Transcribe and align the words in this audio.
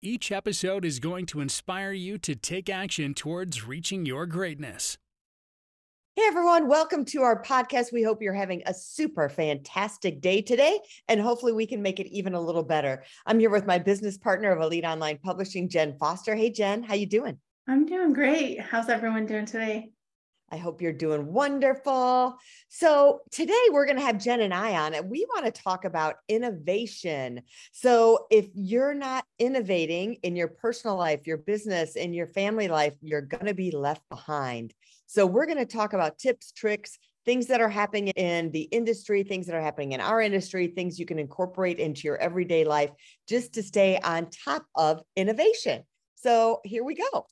Each 0.00 0.30
episode 0.30 0.84
is 0.84 1.00
going 1.00 1.26
to 1.26 1.40
inspire 1.40 1.90
you 1.90 2.18
to 2.18 2.36
take 2.36 2.70
action 2.70 3.14
towards 3.14 3.66
reaching 3.66 4.06
your 4.06 4.26
greatness. 4.26 4.96
Hey 6.14 6.22
everyone, 6.26 6.68
welcome 6.68 7.04
to 7.06 7.22
our 7.22 7.42
podcast. 7.42 7.92
We 7.92 8.04
hope 8.04 8.22
you're 8.22 8.32
having 8.32 8.62
a 8.66 8.74
super 8.74 9.28
fantastic 9.28 10.20
day 10.20 10.40
today 10.40 10.78
and 11.08 11.20
hopefully 11.20 11.52
we 11.52 11.66
can 11.66 11.82
make 11.82 11.98
it 11.98 12.06
even 12.12 12.34
a 12.34 12.40
little 12.40 12.62
better. 12.62 13.02
I'm 13.26 13.40
here 13.40 13.50
with 13.50 13.66
my 13.66 13.80
business 13.80 14.16
partner 14.16 14.52
of 14.52 14.60
Elite 14.60 14.84
Online 14.84 15.18
Publishing, 15.18 15.68
Jenn 15.68 15.96
Foster. 15.98 16.36
Hey 16.36 16.50
Jenn, 16.50 16.84
how 16.84 16.94
you 16.94 17.06
doing? 17.06 17.38
I'm 17.66 17.84
doing 17.84 18.12
great. 18.12 18.60
How's 18.60 18.88
everyone 18.88 19.26
doing 19.26 19.46
today? 19.46 19.90
I 20.50 20.56
hope 20.56 20.80
you're 20.80 20.92
doing 20.92 21.26
wonderful. 21.26 22.36
So, 22.68 23.20
today 23.30 23.52
we're 23.70 23.84
going 23.84 23.98
to 23.98 24.04
have 24.04 24.18
Jenn 24.18 24.40
and 24.40 24.54
I 24.54 24.76
on, 24.76 24.94
and 24.94 25.10
we 25.10 25.26
want 25.34 25.44
to 25.44 25.62
talk 25.62 25.84
about 25.84 26.16
innovation. 26.28 27.42
So, 27.72 28.26
if 28.30 28.46
you're 28.54 28.94
not 28.94 29.24
innovating 29.38 30.14
in 30.22 30.36
your 30.36 30.48
personal 30.48 30.96
life, 30.96 31.26
your 31.26 31.36
business, 31.36 31.96
in 31.96 32.14
your 32.14 32.26
family 32.26 32.68
life, 32.68 32.94
you're 33.02 33.20
going 33.20 33.46
to 33.46 33.54
be 33.54 33.70
left 33.70 34.02
behind. 34.08 34.72
So, 35.06 35.26
we're 35.26 35.46
going 35.46 35.58
to 35.58 35.66
talk 35.66 35.92
about 35.92 36.18
tips, 36.18 36.52
tricks, 36.52 36.98
things 37.26 37.46
that 37.48 37.60
are 37.60 37.68
happening 37.68 38.08
in 38.08 38.50
the 38.52 38.62
industry, 38.62 39.22
things 39.22 39.46
that 39.46 39.54
are 39.54 39.62
happening 39.62 39.92
in 39.92 40.00
our 40.00 40.20
industry, 40.20 40.68
things 40.68 40.98
you 40.98 41.04
can 41.04 41.18
incorporate 41.18 41.78
into 41.78 42.08
your 42.08 42.16
everyday 42.16 42.64
life 42.64 42.90
just 43.28 43.52
to 43.54 43.62
stay 43.62 43.98
on 43.98 44.30
top 44.30 44.64
of 44.74 45.02
innovation. 45.14 45.82
So, 46.14 46.60
here 46.64 46.84
we 46.84 46.94
go. 46.94 47.26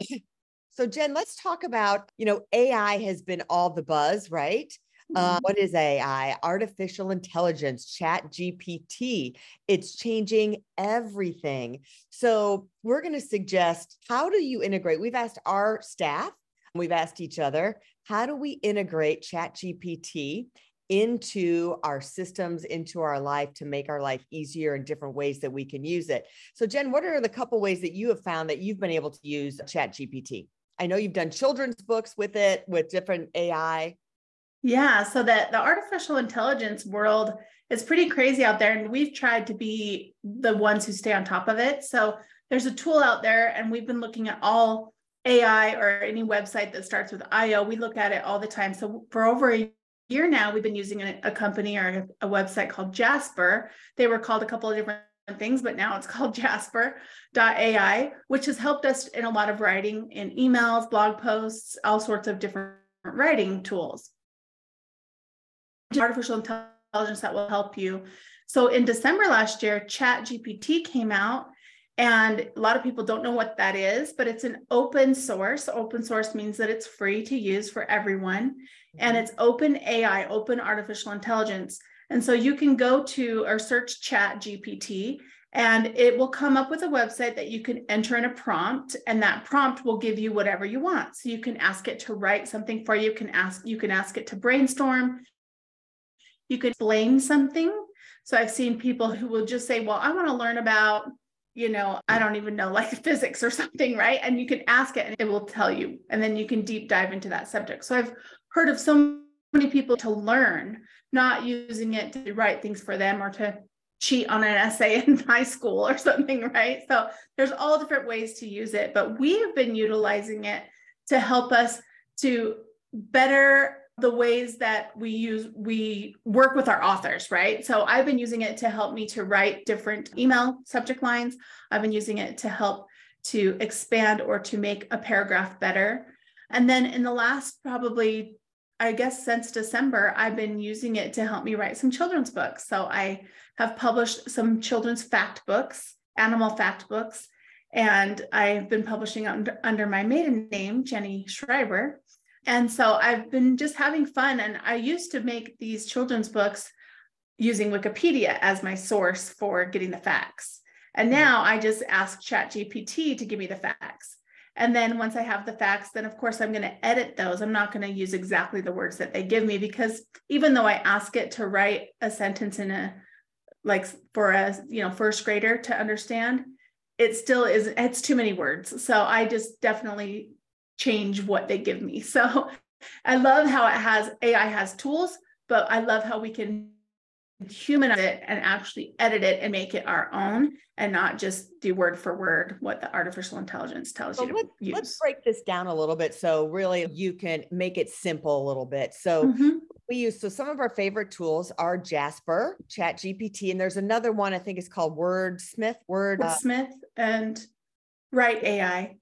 So 0.72 0.86
Jenn, 0.86 1.12
let's 1.12 1.36
talk 1.36 1.64
about, 1.64 2.10
you 2.16 2.24
know, 2.24 2.40
AI 2.52 2.96
has 2.98 3.20
been 3.20 3.42
all 3.50 3.70
the 3.70 3.82
buzz, 3.82 4.30
right? 4.30 4.72
Uh, 5.14 5.38
what 5.42 5.58
is 5.58 5.74
AI? 5.74 6.36
Artificial 6.42 7.10
intelligence, 7.10 7.92
chat 7.92 8.32
GPT. 8.32 9.36
It's 9.68 9.96
changing 9.96 10.62
everything. 10.78 11.80
So, 12.08 12.68
we're 12.82 13.02
going 13.02 13.12
to 13.12 13.20
suggest 13.20 13.98
how 14.08 14.30
do 14.30 14.42
you 14.42 14.62
integrate? 14.62 15.02
We've 15.02 15.14
asked 15.14 15.38
our 15.44 15.80
staff, 15.82 16.30
we've 16.74 16.92
asked 16.92 17.20
each 17.20 17.38
other, 17.38 17.78
how 18.04 18.24
do 18.24 18.34
we 18.34 18.52
integrate 18.52 19.20
chat 19.20 19.56
GPT 19.56 20.46
into 20.88 21.76
our 21.84 22.00
systems, 22.00 22.64
into 22.64 23.02
our 23.02 23.20
life 23.20 23.52
to 23.54 23.66
make 23.66 23.90
our 23.90 24.00
life 24.00 24.24
easier 24.30 24.74
in 24.74 24.84
different 24.84 25.14
ways 25.14 25.40
that 25.40 25.52
we 25.52 25.66
can 25.66 25.84
use 25.84 26.08
it? 26.08 26.24
So, 26.54 26.64
Jenn, 26.64 26.90
what 26.90 27.04
are 27.04 27.20
the 27.20 27.28
couple 27.28 27.60
ways 27.60 27.82
that 27.82 27.92
you 27.92 28.08
have 28.08 28.22
found 28.22 28.48
that 28.48 28.60
you've 28.60 28.80
been 28.80 28.90
able 28.90 29.10
to 29.10 29.20
use 29.28 29.60
chat 29.68 29.92
GPT? 29.92 30.48
I 30.82 30.86
know 30.86 30.96
you've 30.96 31.12
done 31.12 31.30
children's 31.30 31.76
books 31.76 32.14
with 32.16 32.34
it 32.34 32.64
with 32.66 32.88
different 32.88 33.30
AI. 33.36 33.96
Yeah, 34.64 35.04
so 35.04 35.22
that 35.22 35.52
the 35.52 35.60
artificial 35.60 36.16
intelligence 36.16 36.84
world 36.84 37.34
is 37.70 37.84
pretty 37.84 38.08
crazy 38.08 38.44
out 38.44 38.58
there 38.58 38.76
and 38.76 38.90
we've 38.90 39.14
tried 39.14 39.46
to 39.46 39.54
be 39.54 40.16
the 40.24 40.56
ones 40.56 40.84
who 40.84 40.90
stay 40.90 41.12
on 41.12 41.24
top 41.24 41.46
of 41.46 41.60
it. 41.60 41.84
So 41.84 42.16
there's 42.50 42.66
a 42.66 42.74
tool 42.74 42.98
out 42.98 43.22
there 43.22 43.54
and 43.56 43.70
we've 43.70 43.86
been 43.86 44.00
looking 44.00 44.28
at 44.28 44.40
all 44.42 44.92
AI 45.24 45.74
or 45.74 46.00
any 46.00 46.24
website 46.24 46.72
that 46.72 46.84
starts 46.84 47.12
with 47.12 47.22
IO. 47.30 47.62
We 47.62 47.76
look 47.76 47.96
at 47.96 48.10
it 48.10 48.24
all 48.24 48.40
the 48.40 48.48
time. 48.48 48.74
So 48.74 49.06
for 49.10 49.24
over 49.24 49.54
a 49.54 49.70
year 50.08 50.28
now, 50.28 50.52
we've 50.52 50.64
been 50.64 50.74
using 50.74 51.00
a, 51.02 51.20
a 51.22 51.30
company 51.30 51.76
or 51.76 52.08
a, 52.20 52.26
a 52.26 52.28
website 52.28 52.70
called 52.70 52.92
Jasper. 52.92 53.70
They 53.96 54.08
were 54.08 54.18
called 54.18 54.42
a 54.42 54.46
couple 54.46 54.68
of 54.68 54.76
different 54.76 55.02
things, 55.38 55.62
but 55.62 55.76
now 55.76 55.96
it's 55.96 56.06
called 56.14 56.34
Jasper.ai, 56.34 58.12
which 58.28 58.46
has 58.46 58.58
helped 58.58 58.84
us 58.84 59.08
in 59.08 59.24
a 59.24 59.30
lot 59.30 59.50
of 59.50 59.60
writing 59.60 60.10
in 60.10 60.30
emails, 60.36 60.90
blog 60.90 61.18
posts, 61.18 61.78
all 61.84 62.00
sorts 62.00 62.28
of 62.28 62.38
different 62.38 62.74
writing 63.04 63.62
tools. 63.62 64.10
Artificial 65.98 66.36
intelligence 66.36 67.20
that 67.20 67.34
will 67.34 67.48
help 67.48 67.76
you. 67.76 68.02
So 68.46 68.68
in 68.68 68.84
December 68.84 69.24
last 69.24 69.62
year, 69.62 69.80
Chat 69.80 70.24
GPT 70.24 70.84
came 70.84 71.12
out, 71.12 71.46
and 71.98 72.40
a 72.40 72.60
lot 72.60 72.76
of 72.76 72.82
people 72.82 73.04
don't 73.04 73.22
know 73.22 73.32
what 73.32 73.56
that 73.58 73.76
is, 73.76 74.14
but 74.14 74.26
it's 74.26 74.44
an 74.44 74.66
open 74.70 75.14
source. 75.14 75.68
Open 75.68 76.02
source 76.02 76.34
means 76.34 76.56
that 76.56 76.70
it's 76.70 76.86
free 76.86 77.22
to 77.24 77.36
use 77.36 77.70
for 77.70 77.90
everyone, 77.90 78.56
and 78.98 79.16
mm-hmm. 79.16 79.22
it's 79.22 79.32
open 79.38 79.76
AI, 79.76 80.26
open 80.26 80.60
artificial 80.60 81.12
intelligence. 81.12 81.78
And 82.12 82.22
so 82.22 82.34
you 82.34 82.54
can 82.54 82.76
go 82.76 83.02
to 83.02 83.44
or 83.46 83.58
search 83.58 84.02
Chat 84.02 84.42
GPT 84.42 85.18
and 85.54 85.86
it 85.86 86.16
will 86.16 86.28
come 86.28 86.58
up 86.58 86.70
with 86.70 86.82
a 86.82 86.88
website 86.88 87.34
that 87.36 87.48
you 87.48 87.60
can 87.62 87.84
enter 87.88 88.16
in 88.16 88.26
a 88.26 88.30
prompt 88.30 88.96
and 89.06 89.22
that 89.22 89.44
prompt 89.46 89.84
will 89.84 89.96
give 89.96 90.18
you 90.18 90.32
whatever 90.32 90.66
you 90.66 90.78
want. 90.78 91.16
So 91.16 91.30
you 91.30 91.38
can 91.38 91.56
ask 91.56 91.88
it 91.88 92.00
to 92.00 92.14
write 92.14 92.48
something 92.48 92.84
for 92.84 92.94
you, 92.94 93.10
you 93.10 93.14
can 93.14 93.30
ask 93.30 93.66
you 93.66 93.78
can 93.78 93.90
ask 93.90 94.18
it 94.18 94.26
to 94.28 94.36
brainstorm. 94.36 95.22
You 96.48 96.58
can 96.58 96.70
explain 96.70 97.18
something. 97.18 97.72
So 98.24 98.36
I've 98.36 98.50
seen 98.50 98.78
people 98.78 99.10
who 99.10 99.26
will 99.26 99.46
just 99.46 99.66
say, 99.66 99.80
"Well, 99.80 99.98
I 100.00 100.12
want 100.12 100.28
to 100.28 100.34
learn 100.34 100.58
about 100.58 101.10
you 101.54 101.68
know, 101.68 102.00
I 102.08 102.18
don't 102.18 102.36
even 102.36 102.56
know, 102.56 102.72
like 102.80 102.90
physics 103.02 103.42
or 103.42 103.50
something, 103.50 103.96
right? 103.96 104.20
And 104.22 104.38
you 104.38 104.46
can 104.46 104.62
ask 104.66 104.96
it 104.96 105.06
and 105.06 105.16
it 105.18 105.28
will 105.28 105.46
tell 105.46 105.70
you. 105.70 105.98
And 106.10 106.22
then 106.22 106.36
you 106.36 106.46
can 106.46 106.62
deep 106.62 106.88
dive 106.88 107.12
into 107.12 107.28
that 107.30 107.48
subject. 107.48 107.84
So 107.84 107.96
I've 107.96 108.12
heard 108.52 108.68
of 108.68 108.78
so 108.78 109.21
many 109.52 109.68
people 109.68 109.96
to 109.98 110.10
learn, 110.10 110.82
not 111.12 111.44
using 111.44 111.94
it 111.94 112.12
to 112.12 112.32
write 112.32 112.62
things 112.62 112.82
for 112.82 112.96
them 112.96 113.22
or 113.22 113.30
to 113.30 113.58
cheat 114.00 114.28
on 114.28 114.42
an 114.42 114.56
essay 114.56 115.02
in 115.06 115.18
high 115.18 115.44
school 115.44 115.86
or 115.86 115.96
something, 115.96 116.50
right? 116.52 116.82
So 116.88 117.08
there's 117.36 117.52
all 117.52 117.78
different 117.78 118.08
ways 118.08 118.40
to 118.40 118.48
use 118.48 118.74
it, 118.74 118.92
but 118.94 119.18
we 119.18 119.38
have 119.40 119.54
been 119.54 119.74
utilizing 119.74 120.44
it 120.44 120.64
to 121.08 121.18
help 121.18 121.52
us 121.52 121.80
to 122.18 122.56
better 122.92 123.78
the 123.98 124.10
ways 124.10 124.58
that 124.58 124.96
we 124.96 125.10
use 125.10 125.48
we 125.54 126.16
work 126.24 126.56
with 126.56 126.68
our 126.68 126.82
authors 126.82 127.30
right? 127.30 127.64
So 127.64 127.84
i've 127.84 128.06
been 128.06 128.18
using 128.18 128.40
it 128.40 128.56
to 128.58 128.70
help 128.70 128.94
me 128.94 129.06
to 129.08 129.24
write 129.24 129.66
different 129.66 130.10
email 130.18 130.58
subject 130.64 131.02
lines. 131.02 131.36
I've 131.70 131.82
been 131.82 131.92
using 131.92 132.18
it 132.18 132.38
to 132.38 132.48
help 132.48 132.88
to 133.24 133.56
expand 133.60 134.20
or 134.20 134.38
to 134.38 134.58
make 134.58 134.88
a 134.90 134.98
paragraph 134.98 135.60
better. 135.60 136.06
And 136.50 136.68
then 136.68 136.86
in 136.86 137.02
the 137.02 137.12
last 137.12 137.62
probably 137.62 138.36
I 138.82 138.90
guess 138.90 139.24
since 139.24 139.52
December, 139.52 140.12
I've 140.16 140.34
been 140.34 140.58
using 140.58 140.96
it 140.96 141.12
to 141.12 141.24
help 141.24 141.44
me 141.44 141.54
write 141.54 141.76
some 141.76 141.92
children's 141.92 142.30
books. 142.30 142.66
So 142.66 142.86
I 142.86 143.22
have 143.56 143.76
published 143.76 144.28
some 144.28 144.60
children's 144.60 145.04
fact 145.04 145.46
books, 145.46 145.94
animal 146.16 146.50
fact 146.56 146.88
books, 146.88 147.28
and 147.72 148.20
I've 148.32 148.68
been 148.68 148.82
publishing 148.82 149.28
under, 149.28 149.56
under 149.62 149.86
my 149.86 150.02
maiden 150.02 150.48
name, 150.50 150.84
Jenny 150.84 151.26
Schreiber. 151.28 152.00
And 152.44 152.68
so 152.68 152.94
I've 152.94 153.30
been 153.30 153.56
just 153.56 153.76
having 153.76 154.04
fun. 154.04 154.40
And 154.40 154.58
I 154.64 154.74
used 154.74 155.12
to 155.12 155.20
make 155.20 155.58
these 155.60 155.86
children's 155.86 156.28
books 156.28 156.68
using 157.38 157.70
Wikipedia 157.70 158.36
as 158.40 158.64
my 158.64 158.74
source 158.74 159.28
for 159.28 159.64
getting 159.64 159.92
the 159.92 159.96
facts. 159.96 160.60
And 160.96 161.08
mm-hmm. 161.08 161.20
now 161.20 161.42
I 161.42 161.60
just 161.60 161.84
ask 161.88 162.20
ChatGPT 162.20 163.16
to 163.16 163.26
give 163.26 163.38
me 163.38 163.46
the 163.46 163.54
facts. 163.54 164.16
And 164.56 164.76
then 164.76 164.98
once 164.98 165.16
I 165.16 165.22
have 165.22 165.46
the 165.46 165.52
facts, 165.52 165.90
then 165.90 166.04
of 166.04 166.16
course 166.18 166.40
I'm 166.40 166.52
going 166.52 166.62
to 166.62 166.84
edit 166.84 167.16
those. 167.16 167.40
I'm 167.40 167.52
not 167.52 167.72
going 167.72 167.86
to 167.86 167.98
use 167.98 168.12
exactly 168.12 168.60
the 168.60 168.72
words 168.72 168.98
that 168.98 169.14
they 169.14 169.22
give 169.22 169.44
me 169.44 169.58
because 169.58 170.02
even 170.28 170.52
though 170.52 170.66
I 170.66 170.74
ask 170.74 171.16
it 171.16 171.32
to 171.32 171.46
write 171.46 171.88
a 172.00 172.10
sentence 172.10 172.58
in 172.58 172.70
a 172.70 172.94
like 173.64 173.86
for 174.12 174.32
a 174.32 174.56
you 174.68 174.82
know 174.82 174.90
first 174.90 175.24
grader 175.24 175.56
to 175.56 175.78
understand, 175.78 176.44
it 176.98 177.16
still 177.16 177.44
is 177.44 177.68
it's 177.68 178.02
too 178.02 178.14
many 178.14 178.32
words. 178.32 178.82
So 178.82 179.00
I 179.02 179.24
just 179.24 179.60
definitely 179.60 180.32
change 180.76 181.22
what 181.22 181.48
they 181.48 181.58
give 181.58 181.80
me. 181.80 182.00
So 182.12 182.50
I 183.04 183.16
love 183.16 183.48
how 183.48 183.66
it 183.68 183.74
has 183.74 184.10
AI 184.20 184.46
has 184.46 184.74
tools, 184.74 185.16
but 185.48 185.70
I 185.70 185.80
love 185.80 186.02
how 186.02 186.18
we 186.18 186.30
can 186.30 186.70
humanize 187.50 187.98
it 187.98 188.22
and 188.26 188.38
actually 188.40 188.94
edit 188.98 189.22
it 189.22 189.40
and 189.42 189.52
make 189.52 189.74
it 189.74 189.86
our 189.86 190.12
own 190.12 190.52
and 190.76 190.92
not 190.92 191.18
just 191.18 191.60
do 191.60 191.74
word 191.74 191.98
for 191.98 192.16
word 192.16 192.56
what 192.60 192.80
the 192.80 192.94
artificial 192.94 193.38
intelligence 193.38 193.92
tells 193.92 194.16
so 194.16 194.26
you 194.26 194.34
let, 194.34 194.46
use. 194.60 194.74
Let's 194.74 194.98
break 194.98 195.22
this 195.24 195.42
down 195.42 195.66
a 195.66 195.74
little 195.74 195.96
bit 195.96 196.14
so 196.14 196.46
really 196.46 196.86
you 196.90 197.12
can 197.12 197.44
make 197.50 197.78
it 197.78 197.88
simple 197.90 198.42
a 198.42 198.44
little 198.46 198.66
bit. 198.66 198.94
So 198.94 199.26
mm-hmm. 199.26 199.50
we 199.88 199.96
use 199.96 200.20
so 200.20 200.28
some 200.28 200.48
of 200.48 200.60
our 200.60 200.70
favorite 200.70 201.10
tools 201.10 201.52
are 201.58 201.76
Jasper, 201.76 202.56
Chat 202.68 202.98
GPT, 202.98 203.50
and 203.50 203.60
there's 203.60 203.76
another 203.76 204.12
one 204.12 204.32
I 204.32 204.38
think 204.38 204.58
is 204.58 204.68
called 204.68 204.96
Wordsmith, 204.96 205.76
Word 205.86 206.22
uh, 206.22 206.34
Smith 206.36 206.72
and 206.96 207.38
Write 208.10 208.42
AI. 208.44 208.96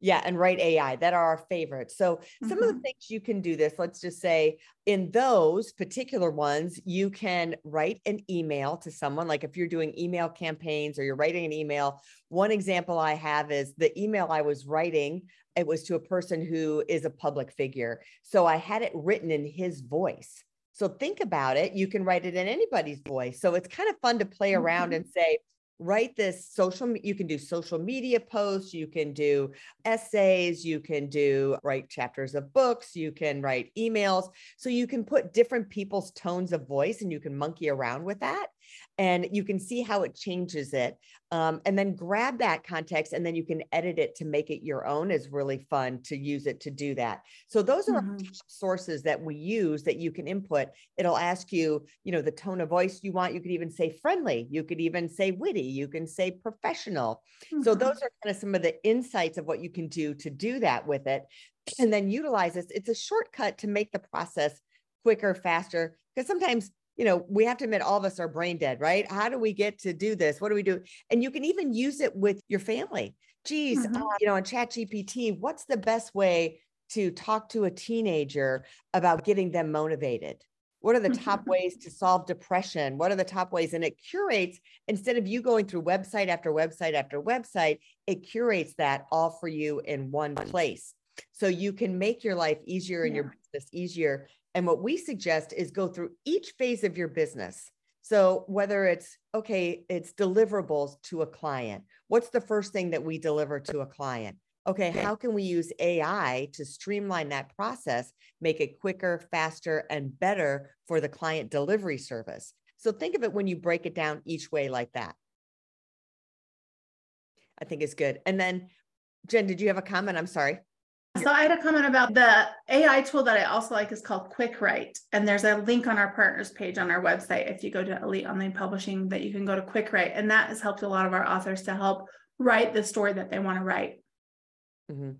Yeah, 0.00 0.20
and 0.24 0.38
write 0.38 0.60
AI 0.60 0.96
that 0.96 1.14
are 1.14 1.24
our 1.24 1.38
favorites. 1.48 1.96
So 1.96 2.20
some 2.42 2.50
mm-hmm. 2.50 2.52
of 2.52 2.66
the 2.66 2.72
mm-hmm. 2.74 2.80
things 2.80 3.06
you 3.08 3.20
can 3.20 3.40
do 3.40 3.56
this, 3.56 3.72
let's 3.78 4.00
just 4.00 4.20
say 4.20 4.58
in 4.84 5.10
those 5.10 5.72
particular 5.72 6.30
ones, 6.30 6.78
you 6.84 7.08
can 7.08 7.56
write 7.64 8.02
an 8.04 8.20
email 8.28 8.76
to 8.78 8.90
someone. 8.90 9.26
Like 9.26 9.42
if 9.42 9.56
you're 9.56 9.68
doing 9.68 9.98
email 9.98 10.28
campaigns 10.28 10.98
or 10.98 11.04
you're 11.04 11.16
writing 11.16 11.46
an 11.46 11.52
email, 11.52 12.02
one 12.28 12.50
example 12.50 12.98
I 12.98 13.14
have 13.14 13.50
is 13.50 13.74
the 13.76 13.98
email 13.98 14.28
I 14.30 14.42
was 14.42 14.66
writing, 14.66 15.22
it 15.56 15.66
was 15.66 15.84
to 15.84 15.94
a 15.94 16.00
person 16.00 16.44
who 16.44 16.84
is 16.88 17.06
a 17.06 17.10
public 17.10 17.50
figure. 17.50 18.02
So 18.22 18.44
I 18.44 18.56
had 18.56 18.82
it 18.82 18.92
written 18.94 19.30
in 19.30 19.46
his 19.46 19.80
voice. 19.80 20.44
So 20.72 20.88
think 20.88 21.20
about 21.20 21.56
it. 21.56 21.72
You 21.72 21.88
can 21.88 22.04
write 22.04 22.26
it 22.26 22.34
in 22.34 22.46
anybody's 22.46 23.00
voice. 23.00 23.40
So 23.40 23.54
it's 23.54 23.66
kind 23.66 23.88
of 23.88 23.96
fun 24.02 24.18
to 24.18 24.26
play 24.26 24.52
around 24.52 24.88
mm-hmm. 24.88 24.96
and 24.96 25.06
say, 25.06 25.38
write 25.78 26.16
this 26.16 26.48
social 26.50 26.94
you 27.02 27.14
can 27.14 27.26
do 27.26 27.38
social 27.38 27.78
media 27.78 28.18
posts 28.18 28.72
you 28.72 28.86
can 28.86 29.12
do 29.12 29.50
essays 29.84 30.64
you 30.64 30.80
can 30.80 31.08
do 31.08 31.56
write 31.62 31.88
chapters 31.88 32.34
of 32.34 32.52
books 32.52 32.96
you 32.96 33.12
can 33.12 33.42
write 33.42 33.70
emails. 33.76 34.30
So 34.56 34.68
you 34.68 34.86
can 34.86 35.04
put 35.04 35.32
different 35.32 35.68
people's 35.68 36.12
tones 36.12 36.52
of 36.52 36.66
voice 36.66 37.02
and 37.02 37.12
you 37.12 37.20
can 37.20 37.36
monkey 37.36 37.68
around 37.68 38.04
with 38.04 38.20
that 38.20 38.46
and 38.98 39.26
you 39.30 39.44
can 39.44 39.58
see 39.58 39.82
how 39.82 40.02
it 40.02 40.14
changes 40.14 40.72
it 40.72 40.96
um, 41.32 41.60
and 41.66 41.76
then 41.76 41.94
grab 41.94 42.38
that 42.38 42.64
context 42.64 43.12
and 43.12 43.26
then 43.26 43.34
you 43.34 43.44
can 43.44 43.62
edit 43.72 43.98
it 43.98 44.14
to 44.16 44.24
make 44.24 44.48
it 44.48 44.64
your 44.64 44.86
own 44.86 45.10
is 45.10 45.28
really 45.30 45.66
fun 45.68 46.00
to 46.04 46.16
use 46.16 46.46
it 46.46 46.60
to 46.60 46.70
do 46.70 46.94
that. 46.94 47.22
So 47.48 47.62
those 47.62 47.88
are 47.88 48.00
mm-hmm. 48.00 48.24
sources 48.46 49.02
that 49.02 49.20
we 49.20 49.34
use 49.34 49.82
that 49.82 49.96
you 49.96 50.12
can 50.12 50.28
input. 50.28 50.68
It'll 50.96 51.18
ask 51.18 51.52
you 51.52 51.84
you 52.04 52.12
know 52.12 52.22
the 52.22 52.30
tone 52.30 52.60
of 52.60 52.68
voice 52.68 53.00
you 53.02 53.12
want. 53.12 53.34
You 53.34 53.40
could 53.40 53.50
even 53.50 53.70
say 53.70 53.90
friendly. 53.90 54.46
You 54.50 54.62
could 54.62 54.80
even 54.80 55.08
say 55.08 55.32
witty. 55.32 55.62
You 55.62 55.88
can 55.88 56.06
say 56.06 56.30
professional. 56.30 57.22
Mm-hmm. 57.46 57.62
so 57.62 57.74
those 57.74 57.96
are 58.02 58.10
kind 58.22 58.34
of 58.34 58.36
some 58.36 58.54
of 58.54 58.62
the 58.62 58.82
insights 58.84 59.36
of 59.36 59.46
what 59.46 59.60
you 59.60 59.70
can 59.70 59.88
do 59.88 60.14
to 60.14 60.30
do 60.30 60.60
that 60.60 60.86
with 60.86 61.06
it 61.06 61.24
and 61.78 61.92
then 61.92 62.08
utilize 62.08 62.54
this. 62.54 62.66
It's 62.70 62.88
a 62.88 62.94
shortcut 62.94 63.58
to 63.58 63.66
make 63.66 63.90
the 63.90 63.98
process 63.98 64.60
quicker 65.02 65.34
faster 65.34 65.98
because 66.14 66.28
sometimes 66.28 66.70
you 66.96 67.04
know, 67.04 67.24
we 67.28 67.44
have 67.44 67.58
to 67.58 67.64
admit 67.64 67.82
all 67.82 67.98
of 67.98 68.04
us 68.04 68.18
are 68.18 68.28
brain 68.28 68.58
dead, 68.58 68.80
right? 68.80 69.10
How 69.10 69.28
do 69.28 69.38
we 69.38 69.52
get 69.52 69.78
to 69.80 69.92
do 69.92 70.14
this? 70.14 70.40
What 70.40 70.48
do 70.48 70.54
we 70.54 70.62
do? 70.62 70.80
And 71.10 71.22
you 71.22 71.30
can 71.30 71.44
even 71.44 71.72
use 71.72 72.00
it 72.00 72.14
with 72.14 72.40
your 72.48 72.60
family. 72.60 73.14
Geez, 73.44 73.86
mm-hmm. 73.86 73.96
uh, 74.02 74.16
you 74.20 74.26
know, 74.26 74.34
on 74.34 74.44
Chat 74.44 74.70
GPT, 74.70 75.38
what's 75.38 75.66
the 75.66 75.76
best 75.76 76.14
way 76.14 76.60
to 76.90 77.10
talk 77.10 77.48
to 77.50 77.64
a 77.64 77.70
teenager 77.70 78.64
about 78.94 79.24
getting 79.24 79.50
them 79.50 79.72
motivated? 79.72 80.42
What 80.80 80.96
are 80.96 81.00
the 81.00 81.10
top 81.10 81.40
mm-hmm. 81.40 81.50
ways 81.50 81.76
to 81.78 81.90
solve 81.90 82.26
depression? 82.26 82.96
What 82.96 83.10
are 83.10 83.16
the 83.16 83.24
top 83.24 83.52
ways? 83.52 83.74
And 83.74 83.84
it 83.84 83.98
curates, 84.10 84.58
instead 84.88 85.16
of 85.16 85.26
you 85.26 85.42
going 85.42 85.66
through 85.66 85.82
website 85.82 86.28
after 86.28 86.52
website 86.52 86.94
after 86.94 87.20
website, 87.20 87.78
it 88.06 88.28
curates 88.28 88.74
that 88.78 89.06
all 89.10 89.30
for 89.30 89.48
you 89.48 89.80
in 89.80 90.10
one 90.10 90.34
place. 90.34 90.94
So 91.32 91.46
you 91.48 91.72
can 91.72 91.98
make 91.98 92.24
your 92.24 92.34
life 92.34 92.58
easier 92.66 93.04
and 93.04 93.14
yeah. 93.14 93.22
your 93.22 93.34
business 93.52 93.68
easier 93.72 94.28
and 94.56 94.66
what 94.66 94.82
we 94.82 94.96
suggest 94.96 95.52
is 95.52 95.70
go 95.70 95.86
through 95.86 96.12
each 96.24 96.54
phase 96.58 96.82
of 96.82 96.96
your 96.96 97.08
business. 97.08 97.70
So 98.00 98.44
whether 98.48 98.86
it's 98.86 99.18
okay, 99.34 99.84
it's 99.90 100.14
deliverables 100.14 100.94
to 101.10 101.20
a 101.20 101.26
client. 101.26 101.84
What's 102.08 102.30
the 102.30 102.40
first 102.40 102.72
thing 102.72 102.90
that 102.90 103.04
we 103.04 103.18
deliver 103.18 103.60
to 103.60 103.80
a 103.80 103.86
client? 103.86 104.38
Okay, 104.66 104.90
how 104.90 105.14
can 105.14 105.34
we 105.34 105.42
use 105.42 105.72
AI 105.78 106.48
to 106.54 106.64
streamline 106.64 107.28
that 107.28 107.54
process, 107.54 108.10
make 108.40 108.60
it 108.60 108.80
quicker, 108.80 109.22
faster, 109.30 109.84
and 109.90 110.18
better 110.18 110.70
for 110.88 111.02
the 111.02 111.08
client 111.08 111.50
delivery 111.50 111.98
service? 111.98 112.54
So 112.78 112.92
think 112.92 113.14
of 113.14 113.24
it 113.24 113.34
when 113.34 113.46
you 113.46 113.56
break 113.56 113.84
it 113.84 113.94
down 113.94 114.22
each 114.24 114.50
way 114.50 114.70
like 114.70 114.90
that. 114.92 115.14
I 117.60 117.66
think 117.66 117.82
it's 117.82 117.94
good. 117.94 118.20
And 118.24 118.40
then, 118.40 118.70
Jenn, 119.26 119.46
did 119.46 119.60
you 119.60 119.68
have 119.68 119.78
a 119.78 119.82
comment? 119.82 120.16
I'm 120.16 120.26
sorry. 120.26 120.60
So 121.26 121.32
I 121.32 121.42
had 121.42 121.50
a 121.50 121.60
comment 121.60 121.86
about 121.86 122.14
the 122.14 122.46
AI 122.68 123.02
tool 123.02 123.24
that 123.24 123.36
I 123.36 123.46
also 123.46 123.74
like 123.74 123.90
is 123.90 124.00
called 124.00 124.30
Quick 124.30 124.60
Write. 124.60 124.96
And 125.10 125.26
there's 125.26 125.42
a 125.42 125.56
link 125.56 125.88
on 125.88 125.98
our 125.98 126.14
partners 126.14 126.52
page 126.52 126.78
on 126.78 126.88
our 126.88 127.02
website. 127.02 127.50
If 127.50 127.64
you 127.64 127.72
go 127.72 127.82
to 127.82 128.00
Elite 128.00 128.26
Online 128.26 128.52
Publishing, 128.52 129.08
that 129.08 129.22
you 129.22 129.32
can 129.32 129.44
go 129.44 129.56
to 129.56 129.62
Quick 129.62 129.92
Write. 129.92 130.12
And 130.14 130.30
that 130.30 130.50
has 130.50 130.60
helped 130.60 130.82
a 130.82 130.88
lot 130.88 131.04
of 131.04 131.12
our 131.12 131.26
authors 131.26 131.62
to 131.62 131.74
help 131.74 132.06
write 132.38 132.74
the 132.74 132.84
story 132.84 133.12
that 133.14 133.28
they 133.28 133.40
want 133.40 133.58
to 133.58 133.64
write. 133.64 133.94
Mm-hmm. 134.88 135.14